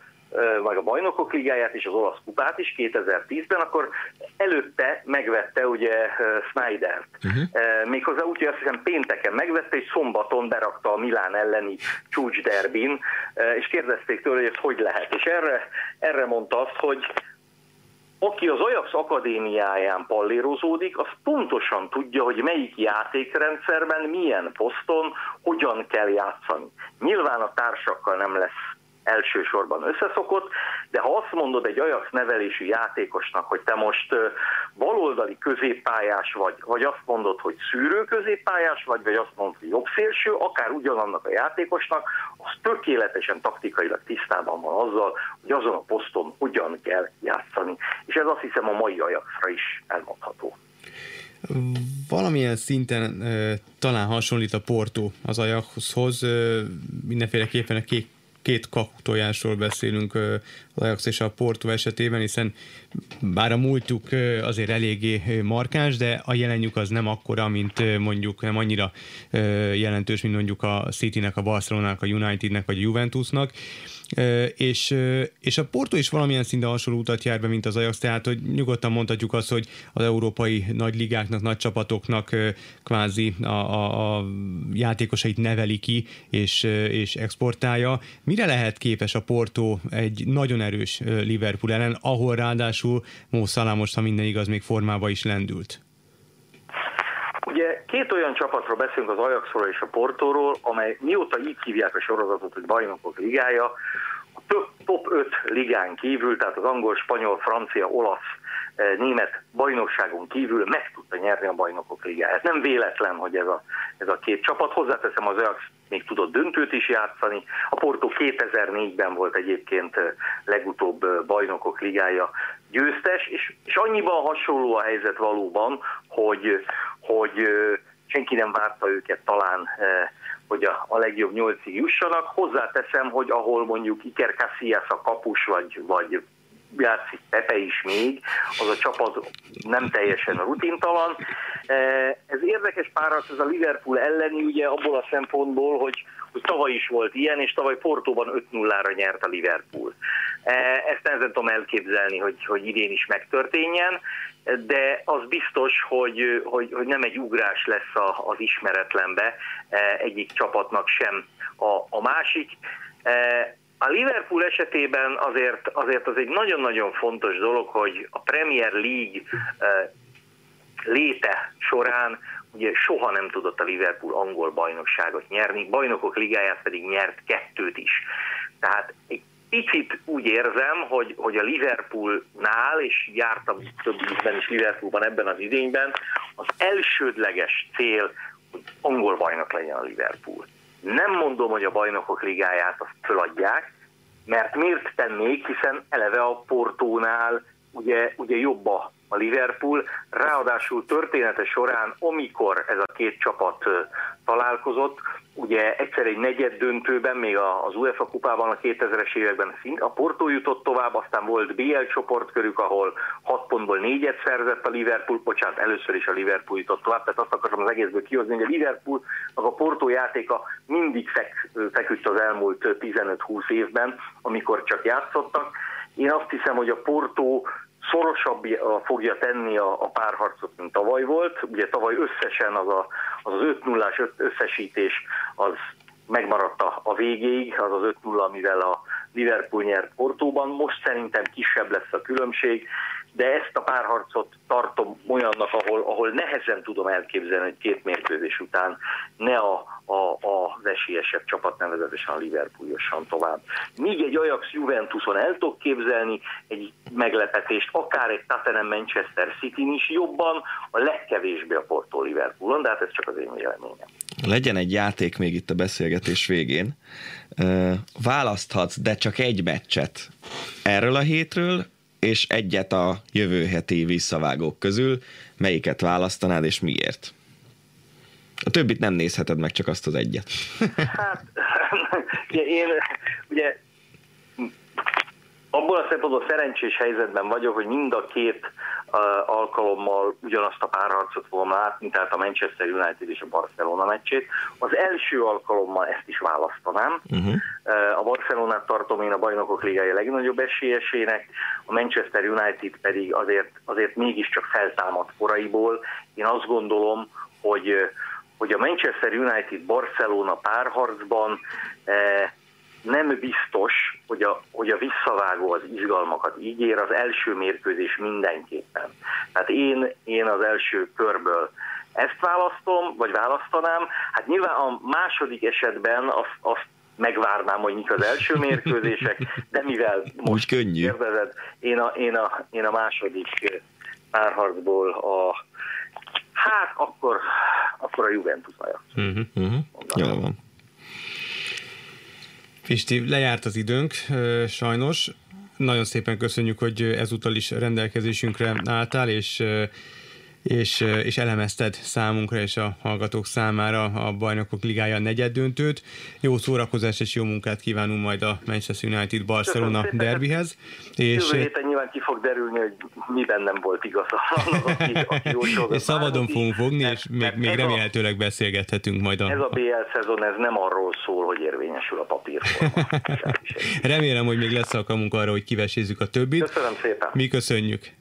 meg 0.63 0.78
a 0.78 0.82
bajnokok 0.82 1.34
ligáját 1.34 1.74
és 1.74 1.86
az 1.86 1.94
olasz 1.94 2.17
kupát 2.26 2.58
is 2.58 2.76
2010-ben, 2.78 3.60
akkor 3.60 3.89
előtte 4.38 5.02
megvette 5.06 5.67
ugye 5.67 6.08
Snyder-t. 6.50 7.08
Uh-huh. 7.24 7.89
Méghozzá 7.89 8.24
úgy, 8.24 8.38
hogy 8.38 8.48
azt 8.48 8.58
hiszem 8.58 8.82
pénteken 8.84 9.34
megvette, 9.34 9.78
és 9.78 9.89
szombaton 9.94 10.50
berakta 10.50 10.94
a 10.94 10.98
Milán 10.98 11.36
elleni 11.36 11.76
csúcs 12.10 12.41
derbin, 12.41 13.00
és 13.58 13.67
kérdezték 13.67 14.22
tőle, 14.22 14.36
hogy 14.36 14.46
ez 14.46 14.60
hogy 14.62 14.80
lehet. 14.80 15.13
És 15.15 15.24
erre, 15.24 15.67
erre 16.00 16.26
mondta 16.26 16.62
azt, 16.62 16.76
hogy 16.76 17.06
aki 18.24 18.48
az 18.48 18.60
Ajax 18.60 18.94
akadémiáján 18.94 20.06
pallérozódik, 20.08 20.98
az 20.98 21.08
pontosan 21.24 21.89
tudja, 21.89 22.24
hogy 22.24 22.36
melyik 22.36 22.78
játékrendszerben, 22.78 24.10
milyen 24.10 24.52
poszton, 24.54 25.13
hogyan 25.41 25.88
kell 25.88 26.10
játszani. 26.10 26.65
Nyilván 27.00 27.41
a 27.41 27.54
társakkal 27.54 28.15
nem 28.15 28.38
lesz 28.38 28.71
elsősorban 29.04 29.84
összeszokott, 29.84 30.50
de 30.92 31.00
ha 31.00 31.18
azt 31.18 31.32
mondod 31.32 31.66
egy 31.66 31.80
Ajax 31.80 32.12
nevelésű 32.12 32.66
játékosnak, 32.66 33.46
hogy 33.46 33.62
te 33.62 33.76
most 33.76 34.16
baloldali 34.78 35.38
középpályás 35.38 36.34
vagy, 36.34 36.56
vagy 36.66 36.84
azt 36.84 37.02
mondod, 37.06 37.40
hogy 37.40 37.56
szűrő 37.72 38.04
középpályás 38.04 38.84
vagy, 38.84 39.02
vagy 39.04 39.16
azt 39.16 39.32
mondod, 39.36 39.56
hogy 39.60 39.70
jobbszélső, 39.70 40.32
akár 40.32 40.70
ugyanannak 40.70 41.26
a 41.26 41.32
játékosnak, 41.32 42.10
az 42.38 42.52
tökéletesen 42.62 43.42
taktikailag 43.42 44.00
tisztában 44.06 44.62
van 44.62 44.88
azzal, 44.88 45.18
hogy 45.42 45.52
azon 45.52 45.74
a 45.74 45.82
poszton 45.82 46.34
hogyan 46.38 46.80
kell 46.84 47.10
játszani. 47.22 47.76
És 48.06 48.16
ez 48.16 48.26
azt 48.26 48.42
hiszem 48.42 48.70
a 48.70 48.72
mai 48.72 49.00
Ajaxra 49.00 49.50
is 49.50 49.84
elmondható. 49.88 50.58
Valamilyen 52.10 52.56
szinten 52.56 53.24
talán 53.80 54.08
hasonlít 54.08 54.54
a 54.54 54.60
Porto 54.60 55.10
az 55.26 55.40
Ajaxhoz, 55.40 56.24
e, 56.24 56.62
mindenféleképpen 57.08 57.78
a 57.78 57.82
kék 57.82 58.08
két 58.42 58.70
kaktojásról 58.70 59.56
beszélünk 59.56 60.18
Ajax 60.74 61.06
és 61.06 61.20
a 61.20 61.30
Porto 61.30 61.70
esetében, 61.70 62.20
hiszen 62.20 62.54
bár 63.22 63.52
a 63.52 63.58
múltuk 63.58 64.08
azért 64.42 64.70
eléggé 64.70 65.42
markáns, 65.44 65.98
de 65.98 66.22
a 66.26 66.34
jelenjük 66.34 66.76
az 66.76 66.90
nem 66.90 67.08
akkora, 67.08 67.48
mint 67.48 67.98
mondjuk 67.98 68.42
nem 68.42 68.58
annyira 68.58 68.92
jelentős, 69.74 70.22
mint 70.22 70.36
mondjuk 70.36 70.64
a 70.64 70.88
City-nek, 70.92 71.38
a 71.38 71.42
Barcelonának, 71.42 72.02
a 72.02 72.08
Unitednek 72.08 72.66
vagy 72.66 72.78
a 72.78 72.82
Juventusnak. 72.82 73.52
és, 74.56 74.96
és 75.40 75.58
a 75.58 75.66
Porto 75.66 75.98
is 75.98 76.10
valamilyen 76.10 76.44
szinten 76.44 76.70
hasonló 76.70 77.00
utat 77.00 77.24
jár 77.24 77.42
be, 77.42 77.48
mint 77.48 77.66
az 77.66 77.76
Ajax, 77.76 77.98
tehát 77.98 78.26
hogy 78.26 78.42
nyugodtan 78.42 78.92
mondhatjuk 78.92 79.34
azt, 79.34 79.50
hogy 79.50 79.68
az 79.94 80.04
európai 80.04 80.66
nagy 80.74 80.96
ligáknak, 80.96 81.42
nagy 81.42 81.58
csapatoknak 81.58 82.36
kvázi 82.84 83.36
a, 83.42 83.48
a, 83.48 84.18
a 84.18 84.26
játékosait 84.74 85.38
neveli 85.38 85.78
ki 85.78 86.06
és, 86.30 86.64
és 86.90 87.16
exportálja. 87.16 88.00
Mire 88.24 88.46
lehet 88.46 88.78
képes 88.78 89.16
a 89.16 89.22
Porto 89.22 89.80
egy 89.90 90.28
nagyon 90.28 90.62
erős 90.62 91.02
Liverpool 91.06 91.74
ellen, 91.74 91.98
ahol 92.02 92.36
ráadásul 92.36 92.81
Mo 93.30 93.46
Salah 93.46 93.78
most, 93.78 93.96
ha 93.96 94.02
minden 94.02 94.26
igaz, 94.26 94.48
még 94.48 94.62
formába 94.62 95.10
is 95.10 95.24
lendült? 95.24 95.80
Ugye 97.46 97.84
két 97.88 98.12
olyan 98.12 98.34
csapatról 98.34 98.78
beszélünk 98.78 99.10
az 99.10 99.17
Ajaxról 99.17 99.67
és 99.67 99.80
a 99.80 99.86
Portóról, 99.86 100.56
amely 100.62 100.98
mióta 101.00 101.39
így 101.39 101.58
hívják 101.63 101.96
a 101.96 102.02
sorozatot, 102.02 102.54
hogy 102.54 102.65
bajnokok 102.65 103.17
ligája, 103.17 103.72
a 104.34 104.41
több 104.48 104.67
top 104.86 105.08
5 105.12 105.28
ligán 105.44 105.96
kívül, 105.96 106.38
tehát 106.38 106.58
az 106.58 106.63
angol, 106.63 106.96
spanyol, 106.96 107.38
francia, 107.38 107.88
olasz, 107.88 108.32
eh, 108.76 108.98
német 108.98 109.41
bajnokságon 109.52 110.28
kívül 110.28 110.65
meg 110.65 110.91
tudta 110.94 111.17
nyerni 111.17 111.48
a 111.48 111.54
bajnokok 111.54 112.06
ligáját. 112.06 112.44
Nem 112.44 112.62
véletlen, 112.62 113.15
hogy 113.15 113.36
ez 113.36 113.48
a, 113.48 113.63
ez 113.98 114.08
a 114.08 114.20
két 114.20 114.44
csapat. 114.44 114.72
Hozzáteszem, 114.72 115.28
az 115.28 115.38
Ajax 115.38 115.62
még 115.89 116.06
tudott 116.06 116.32
döntőt 116.32 116.74
is 116.74 116.89
játszani. 116.89 117.44
A 117.70 117.76
Porto 117.76 118.08
2004-ben 118.17 119.13
volt 119.13 119.36
egyébként 119.36 119.98
eh, 119.98 120.13
legutóbb 120.46 121.04
eh, 121.04 121.10
bajnokok 121.26 121.82
ligája 121.82 122.30
győztes, 122.72 123.28
és, 123.28 123.54
és 123.66 123.76
annyiban 123.76 124.22
hasonló 124.22 124.76
a 124.76 124.82
helyzet 124.82 125.18
valóban, 125.18 125.80
hogy, 126.08 126.66
hogy 127.00 127.48
senki 128.06 128.36
nem 128.36 128.52
várta 128.52 128.90
őket 128.90 129.20
talán, 129.26 129.70
hogy 130.48 130.64
a, 130.64 130.86
a 130.88 130.98
legjobb 130.98 131.34
nyolcig 131.34 131.76
jussanak. 131.76 132.26
Hozzáteszem, 132.26 133.10
hogy 133.10 133.32
ahol 133.32 133.66
mondjuk 133.66 134.04
Iker 134.04 134.36
Casillas 134.36 134.88
a 134.88 135.02
kapus, 135.02 135.46
vagy, 135.46 135.82
vagy 135.88 136.24
játszik 136.78 137.20
Pepe 137.30 137.58
is 137.58 137.82
még, 137.84 138.22
az 138.60 138.68
a 138.68 138.78
csapat 138.78 139.32
nem 139.68 139.90
teljesen 139.90 140.36
rutintalan. 140.36 141.18
Ez 142.28 142.44
érdekes 142.44 142.92
párat, 142.94 143.30
ez 143.32 143.40
a 143.40 143.46
Liverpool 143.46 144.00
elleni, 144.00 144.44
ugye 144.44 144.68
abból 144.68 144.98
a 144.98 145.08
szempontból, 145.10 145.80
hogy, 145.80 146.06
hogy 146.32 146.42
tavaly 146.42 146.72
is 146.72 146.88
volt 146.88 147.16
ilyen, 147.16 147.40
és 147.40 147.54
tavaly 147.54 147.78
Portóban 147.78 148.44
5-0-ra 148.52 148.96
nyert 148.96 149.26
a 149.26 149.28
Liverpool. 149.28 149.94
Ezt 150.94 151.04
nehezen 151.04 151.32
tudom 151.32 151.48
elképzelni, 151.48 152.18
hogy, 152.18 152.46
hogy 152.46 152.68
idén 152.68 152.92
is 152.92 153.06
megtörténjen, 153.06 154.00
de 154.44 155.02
az 155.06 155.28
biztos, 155.28 155.74
hogy, 155.88 156.42
hogy, 156.44 156.72
hogy 156.74 156.88
nem 156.88 157.02
egy 157.04 157.18
ugrás 157.18 157.66
lesz 157.66 158.04
az 158.26 158.40
ismeretlenbe 158.40 159.36
egyik 159.98 160.32
csapatnak 160.32 160.88
sem 160.88 161.26
a, 161.56 161.98
a 161.98 162.02
másik. 162.02 162.50
A 163.84 163.89
Liverpool 163.89 164.44
esetében 164.44 165.17
azért, 165.17 165.67
azért 165.67 166.08
az 166.08 166.17
egy 166.17 166.28
nagyon-nagyon 166.28 166.91
fontos 166.91 167.38
dolog, 167.38 167.67
hogy 167.67 168.08
a 168.10 168.20
Premier 168.20 168.72
League 168.72 169.22
léte 170.84 171.54
során 171.58 172.20
ugye 172.52 172.72
soha 172.74 173.12
nem 173.12 173.30
tudott 173.30 173.60
a 173.60 173.63
Liverpool 173.63 174.13
angol 174.13 174.52
bajnokságot 174.52 175.30
nyerni, 175.30 175.67
bajnokok 175.70 176.15
ligáját 176.15 176.62
pedig 176.63 176.88
nyert 176.88 177.24
kettőt 177.26 177.78
is. 177.78 177.91
Tehát 178.60 178.94
egy 179.08 179.22
picit 179.50 180.00
úgy 180.06 180.26
érzem, 180.26 180.82
hogy, 180.88 181.13
hogy 181.17 181.36
a 181.36 181.44
Liverpoolnál, 181.44 182.80
és 182.80 183.10
jártam 183.13 183.58
több 183.84 184.00
ízben 184.12 184.38
is 184.38 184.50
Liverpoolban 184.50 185.06
ebben 185.06 185.28
az 185.28 185.39
idényben, 185.39 185.94
az 186.36 186.46
elsődleges 186.58 187.70
cél, 187.76 188.12
hogy 188.52 188.62
angol 188.82 189.17
bajnok 189.17 189.54
legyen 189.54 189.76
a 189.76 189.82
Liverpool. 189.82 190.46
Nem 190.82 191.12
mondom, 191.12 191.50
hogy 191.50 191.63
a 191.63 191.72
bajnokok 191.72 192.24
ligáját 192.24 192.76
azt 192.78 192.96
föladják, 193.02 193.74
mert 194.26 194.56
miért 194.56 194.96
tennék, 194.96 195.48
hiszen 195.48 195.86
eleve 195.89 196.22
a 196.22 196.44
Portónál 196.48 197.44
ugye, 197.72 198.13
ugye 198.17 198.36
jobb 198.36 198.67
a, 198.67 198.91
a 199.12 199.17
Liverpool, 199.17 199.84
ráadásul 200.10 200.86
története 200.86 201.43
során, 201.43 201.95
amikor 202.00 202.63
ez 202.67 202.78
a 202.78 202.91
két 202.93 203.19
csapat 203.19 203.63
találkozott, 204.26 205.00
ugye 205.34 205.76
egyszer 205.76 206.06
egy 206.06 206.17
negyed 206.17 206.58
döntőben, 206.58 207.17
még 207.17 207.38
az 207.67 207.76
UEFA 207.76 208.06
kupában 208.08 208.50
a 208.50 208.58
2000-es 208.58 209.15
években 209.15 209.54
a 209.80 209.91
Porto 209.91 210.30
jutott 210.30 210.63
tovább, 210.63 210.95
aztán 210.95 211.26
volt 211.26 211.56
BL 211.56 211.84
csoportkörük, 211.93 212.60
ahol 212.60 212.93
6 213.21 213.47
pontból 213.47 213.78
négyet 213.78 214.21
szerzett 214.26 214.65
a 214.65 214.69
Liverpool, 214.69 215.21
bocsánat, 215.24 215.58
először 215.58 215.95
is 215.95 216.08
a 216.08 216.12
Liverpool 216.12 216.60
jutott 216.60 216.84
tovább, 216.84 217.04
tehát 217.04 217.19
azt 217.19 217.34
akarom 217.34 217.63
az 217.63 217.69
egészből 217.69 218.04
kihozni, 218.04 218.34
hogy 218.34 218.43
a 218.43 218.47
Liverpool, 218.47 219.04
a 219.34 219.54
Porto 219.54 219.89
játéka 219.89 220.41
mindig 220.65 221.10
fek, 221.10 221.50
feküdt 221.71 222.08
az 222.08 222.21
elmúlt 222.21 222.78
15-20 222.80 223.50
évben, 223.50 224.00
amikor 224.21 224.63
csak 224.63 224.86
játszottak. 224.86 225.52
Én 225.95 226.12
azt 226.12 226.30
hiszem, 226.30 226.56
hogy 226.56 226.69
a 226.69 226.82
Porto 226.82 227.41
szorosabb 227.91 228.48
fogja 228.84 229.17
tenni 229.17 229.58
a, 229.58 229.82
a 229.82 229.89
párharcot, 229.89 230.52
mint 230.58 230.72
tavaly 230.72 231.04
volt. 231.04 231.44
Ugye 231.44 231.70
tavaly 231.70 231.96
összesen 231.96 232.56
az 232.56 232.67
a, 232.67 232.88
az, 233.24 233.34
az 233.34 233.41
5 233.41 233.65
0 233.65 233.91
összesítés 234.17 234.94
az 235.36 235.54
megmaradt 236.08 236.62
a, 236.62 236.80
a 236.84 236.94
végéig, 236.94 237.60
az 237.60 237.72
az 237.72 237.94
5-0, 238.04 238.26
amivel 238.28 238.60
a 238.60 238.82
Liverpool 239.13 239.63
nyert 239.63 239.91
Portóban. 239.95 240.50
Most 240.50 240.82
szerintem 240.84 241.24
kisebb 241.34 241.71
lesz 241.71 241.91
a 241.91 242.02
különbség, 242.02 242.67
de 243.13 243.26
ezt 243.26 243.52
a 243.54 243.62
párharcot 243.62 244.34
tartom 244.47 245.00
olyannak, 245.08 245.54
ahol, 245.54 245.82
ahol 245.82 246.10
nehezen 246.10 246.63
tudom 246.63 246.88
elképzelni, 246.88 247.43
hogy 247.43 247.58
két 247.58 247.84
mérkőzés 247.84 248.39
után 248.39 248.78
ne 249.17 249.36
a, 249.36 249.54
a, 249.86 250.13
az 250.21 250.65
esélyesebb 250.65 251.24
csapat 251.26 251.58
nevezetesen 251.58 252.15
a 252.15 252.17
Liverpool 252.17 252.69
jossan 252.69 253.08
tovább. 253.10 253.41
Míg 253.78 254.02
egy 254.02 254.15
Ajax 254.15 254.52
Juventuson 254.52 255.17
el 255.17 255.34
tudok 255.34 255.60
képzelni 255.60 256.21
egy 256.47 256.74
meglepetést, 256.91 257.69
akár 257.71 258.10
egy 258.10 258.24
Tottenham 258.28 258.67
Manchester 258.67 259.36
City 259.39 259.74
is 259.74 259.89
jobban, 259.89 260.41
a 260.71 260.80
legkevésbé 260.80 261.56
a 261.56 261.62
Porto 261.62 262.02
Liverpoolon, 262.02 262.62
de 262.62 262.69
hát 262.69 262.82
ez 262.82 262.91
csak 262.91 263.08
az 263.08 263.17
én 263.17 263.34
véleményem. 263.34 263.88
Legyen 264.28 264.56
egy 264.56 264.71
játék 264.71 265.17
még 265.17 265.34
itt 265.34 265.50
a 265.50 265.54
beszélgetés 265.54 266.28
végén. 266.28 266.69
Választhatsz, 268.02 268.80
de 268.80 268.96
csak 268.96 269.17
egy 269.17 269.44
meccset 269.44 270.10
erről 270.63 270.96
a 270.96 271.00
hétről, 271.00 271.65
és 272.00 272.26
egyet 272.30 272.74
a 272.74 273.02
jövő 273.12 273.46
heti 273.46 273.86
visszavágók 273.86 274.60
közül, 274.60 275.02
melyiket 275.38 275.82
választanád 275.82 276.44
és 276.44 276.60
miért? 276.60 277.13
A 278.44 278.50
többit 278.50 278.80
nem 278.80 278.94
nézheted 278.94 279.38
meg, 279.38 279.52
csak 279.52 279.67
azt 279.67 279.88
az 279.88 279.96
egyet. 279.96 280.30
Hát, 280.76 281.24
én 282.32 282.67
abból 285.72 285.86
a 285.86 285.90
szempontból 285.90 286.26
szerencsés 286.28 286.78
helyzetben 286.78 287.28
vagyok, 287.28 287.54
hogy 287.54 287.66
mind 287.66 287.94
a 287.94 288.06
két 288.06 288.52
alkalommal 289.26 290.16
ugyanazt 290.22 290.64
a 290.64 290.68
párharcot 290.68 291.26
fogom 291.30 291.50
látni, 291.50 291.90
tehát 291.90 292.14
a 292.14 292.18
Manchester 292.18 292.68
United 292.68 293.10
és 293.10 293.22
a 293.22 293.28
Barcelona 293.30 293.86
meccsét. 293.86 294.28
Az 294.60 294.76
első 294.76 295.24
alkalommal 295.24 295.88
ezt 295.88 296.04
is 296.08 296.20
választanám. 296.20 297.02
Uh-huh. 297.10 297.34
Uh, 297.66 298.00
a 298.00 298.04
Barcelonát 298.04 298.66
tartom 298.66 299.02
én 299.02 299.12
a 299.12 299.18
bajnokok 299.18 299.64
ligája 299.64 299.94
legnagyobb 299.94 300.40
esélyesének, 300.40 301.26
a 301.66 301.74
Manchester 301.74 302.24
United 302.24 302.78
pedig 302.82 303.14
azért, 303.14 303.52
azért 303.66 303.96
mégiscsak 303.96 304.46
feltámadt 304.46 305.12
koraiból. 305.18 305.80
Én 306.14 306.26
azt 306.26 306.46
gondolom, 306.46 307.10
hogy, 307.42 307.90
hogy 308.38 308.52
a 308.52 308.58
Manchester 308.58 309.14
United-Barcelona 309.14 310.36
párharcban 310.36 311.40
uh, 311.86 312.30
nem 312.82 313.08
biztos, 313.08 313.74
hogy 314.08 314.22
a, 314.22 314.41
hogy 314.52 314.70
a 314.70 314.78
visszavágó 314.78 315.54
az 315.54 315.62
izgalmakat 315.76 316.38
ígér, 316.39 316.78
az 316.78 316.91
első 316.91 317.34
mérkőzés 317.36 317.98
mindenképpen. 317.98 318.89
Tehát 319.34 319.50
én, 319.50 319.94
én 320.04 320.26
az 320.26 320.41
első 320.41 320.91
körből 320.96 321.52
ezt 321.94 322.20
választom, 322.20 322.96
vagy 322.98 323.12
választanám. 323.12 323.88
Hát 324.12 324.28
nyilván 324.28 324.56
a 324.56 324.80
második 324.82 325.44
esetben 325.44 326.04
azt, 326.08 326.38
azt 326.41 326.65
megvárnám, 326.96 327.60
hogy 327.60 327.76
mik 327.76 327.91
az 327.91 328.04
első 328.04 328.36
mérkőzések, 328.36 329.17
de 329.52 329.63
mivel 329.63 330.04
most 330.15 330.48
könnyű. 330.48 330.82
kérdezed, 330.82 331.34
én 331.60 331.80
a, 331.80 331.88
én, 331.88 332.15
a, 332.15 332.48
én 332.50 332.65
a 332.65 332.72
második 332.72 333.62
párharcból 334.12 334.91
a 334.91 335.46
hát 336.34 336.74
akkor, 336.76 337.20
akkor 337.78 338.06
a 338.06 338.10
Juventus 338.10 338.54
aja. 338.58 338.82
Uh-huh, 338.96 339.26
uh-huh. 339.36 339.63
Jól 339.96 340.20
van. 340.20 340.38
Pisti, 342.65 343.10
lejárt 343.10 343.45
az 343.45 343.56
időnk, 343.56 343.93
sajnos. 344.47 345.12
Nagyon 345.58 345.86
szépen 345.86 346.17
köszönjük, 346.17 346.60
hogy 346.60 346.82
ezúttal 346.82 347.36
is 347.36 347.52
rendelkezésünkre 347.52 348.62
álltál, 348.65 349.10
és 349.10 349.43
és, 350.44 350.82
és 351.04 351.18
elemezted 351.18 351.74
számunkra 351.74 352.38
és 352.38 352.58
a 352.58 352.78
hallgatók 352.82 353.26
számára 353.26 353.84
a 353.84 354.12
Bajnokok 354.12 354.64
Ligája 354.64 355.00
negyed 355.00 355.32
döntőt. 355.32 355.82
Jó 356.20 356.38
szórakozás 356.38 357.00
és 357.00 357.16
jó 357.16 357.24
munkát 357.24 357.60
kívánunk 357.60 358.04
majd 358.04 358.22
a 358.22 358.40
Manchester 358.46 358.90
United 358.90 359.26
Barcelona 359.26 359.86
derbihez. 359.92 360.58
És 360.96 361.32
Jövő 361.32 361.44
héten 361.44 361.64
nyilván 361.66 361.90
ki 361.92 362.00
fog 362.00 362.22
derülni, 362.22 362.60
hogy 362.60 362.74
miben 363.08 363.42
nem 363.42 363.60
volt 363.62 363.84
igaz 363.84 364.06
aki, 364.66 364.94
aki 365.08 365.38
És 365.70 365.82
szabadon 365.82 366.28
fogunk 366.28 366.54
fogni, 366.54 366.84
és 366.84 367.06
még, 367.10 367.34
még 367.36 367.56
remélhetőleg 367.56 368.18
beszélgethetünk 368.18 369.02
majd. 369.02 369.22
A, 369.22 369.30
ez 369.30 369.40
a 369.40 369.50
BL 369.52 370.00
szezon, 370.00 370.24
ez 370.24 370.34
nem 370.38 370.58
arról 370.58 370.92
szól, 371.06 371.26
hogy 371.26 371.40
érvényesül 371.40 372.00
a 372.00 372.04
papírforma. 372.04 372.88
Remélem, 373.94 374.26
hogy 374.26 374.38
még 374.38 374.52
lesz 374.52 374.74
alkalmunk 374.74 375.14
arra, 375.14 375.32
hogy 375.32 375.44
kivesézzük 375.44 376.02
a 376.02 376.08
többit. 376.08 376.44
Köszönöm 376.44 376.74
szépen. 376.82 377.10
Mi 377.14 377.28
köszönjük. 377.28 378.00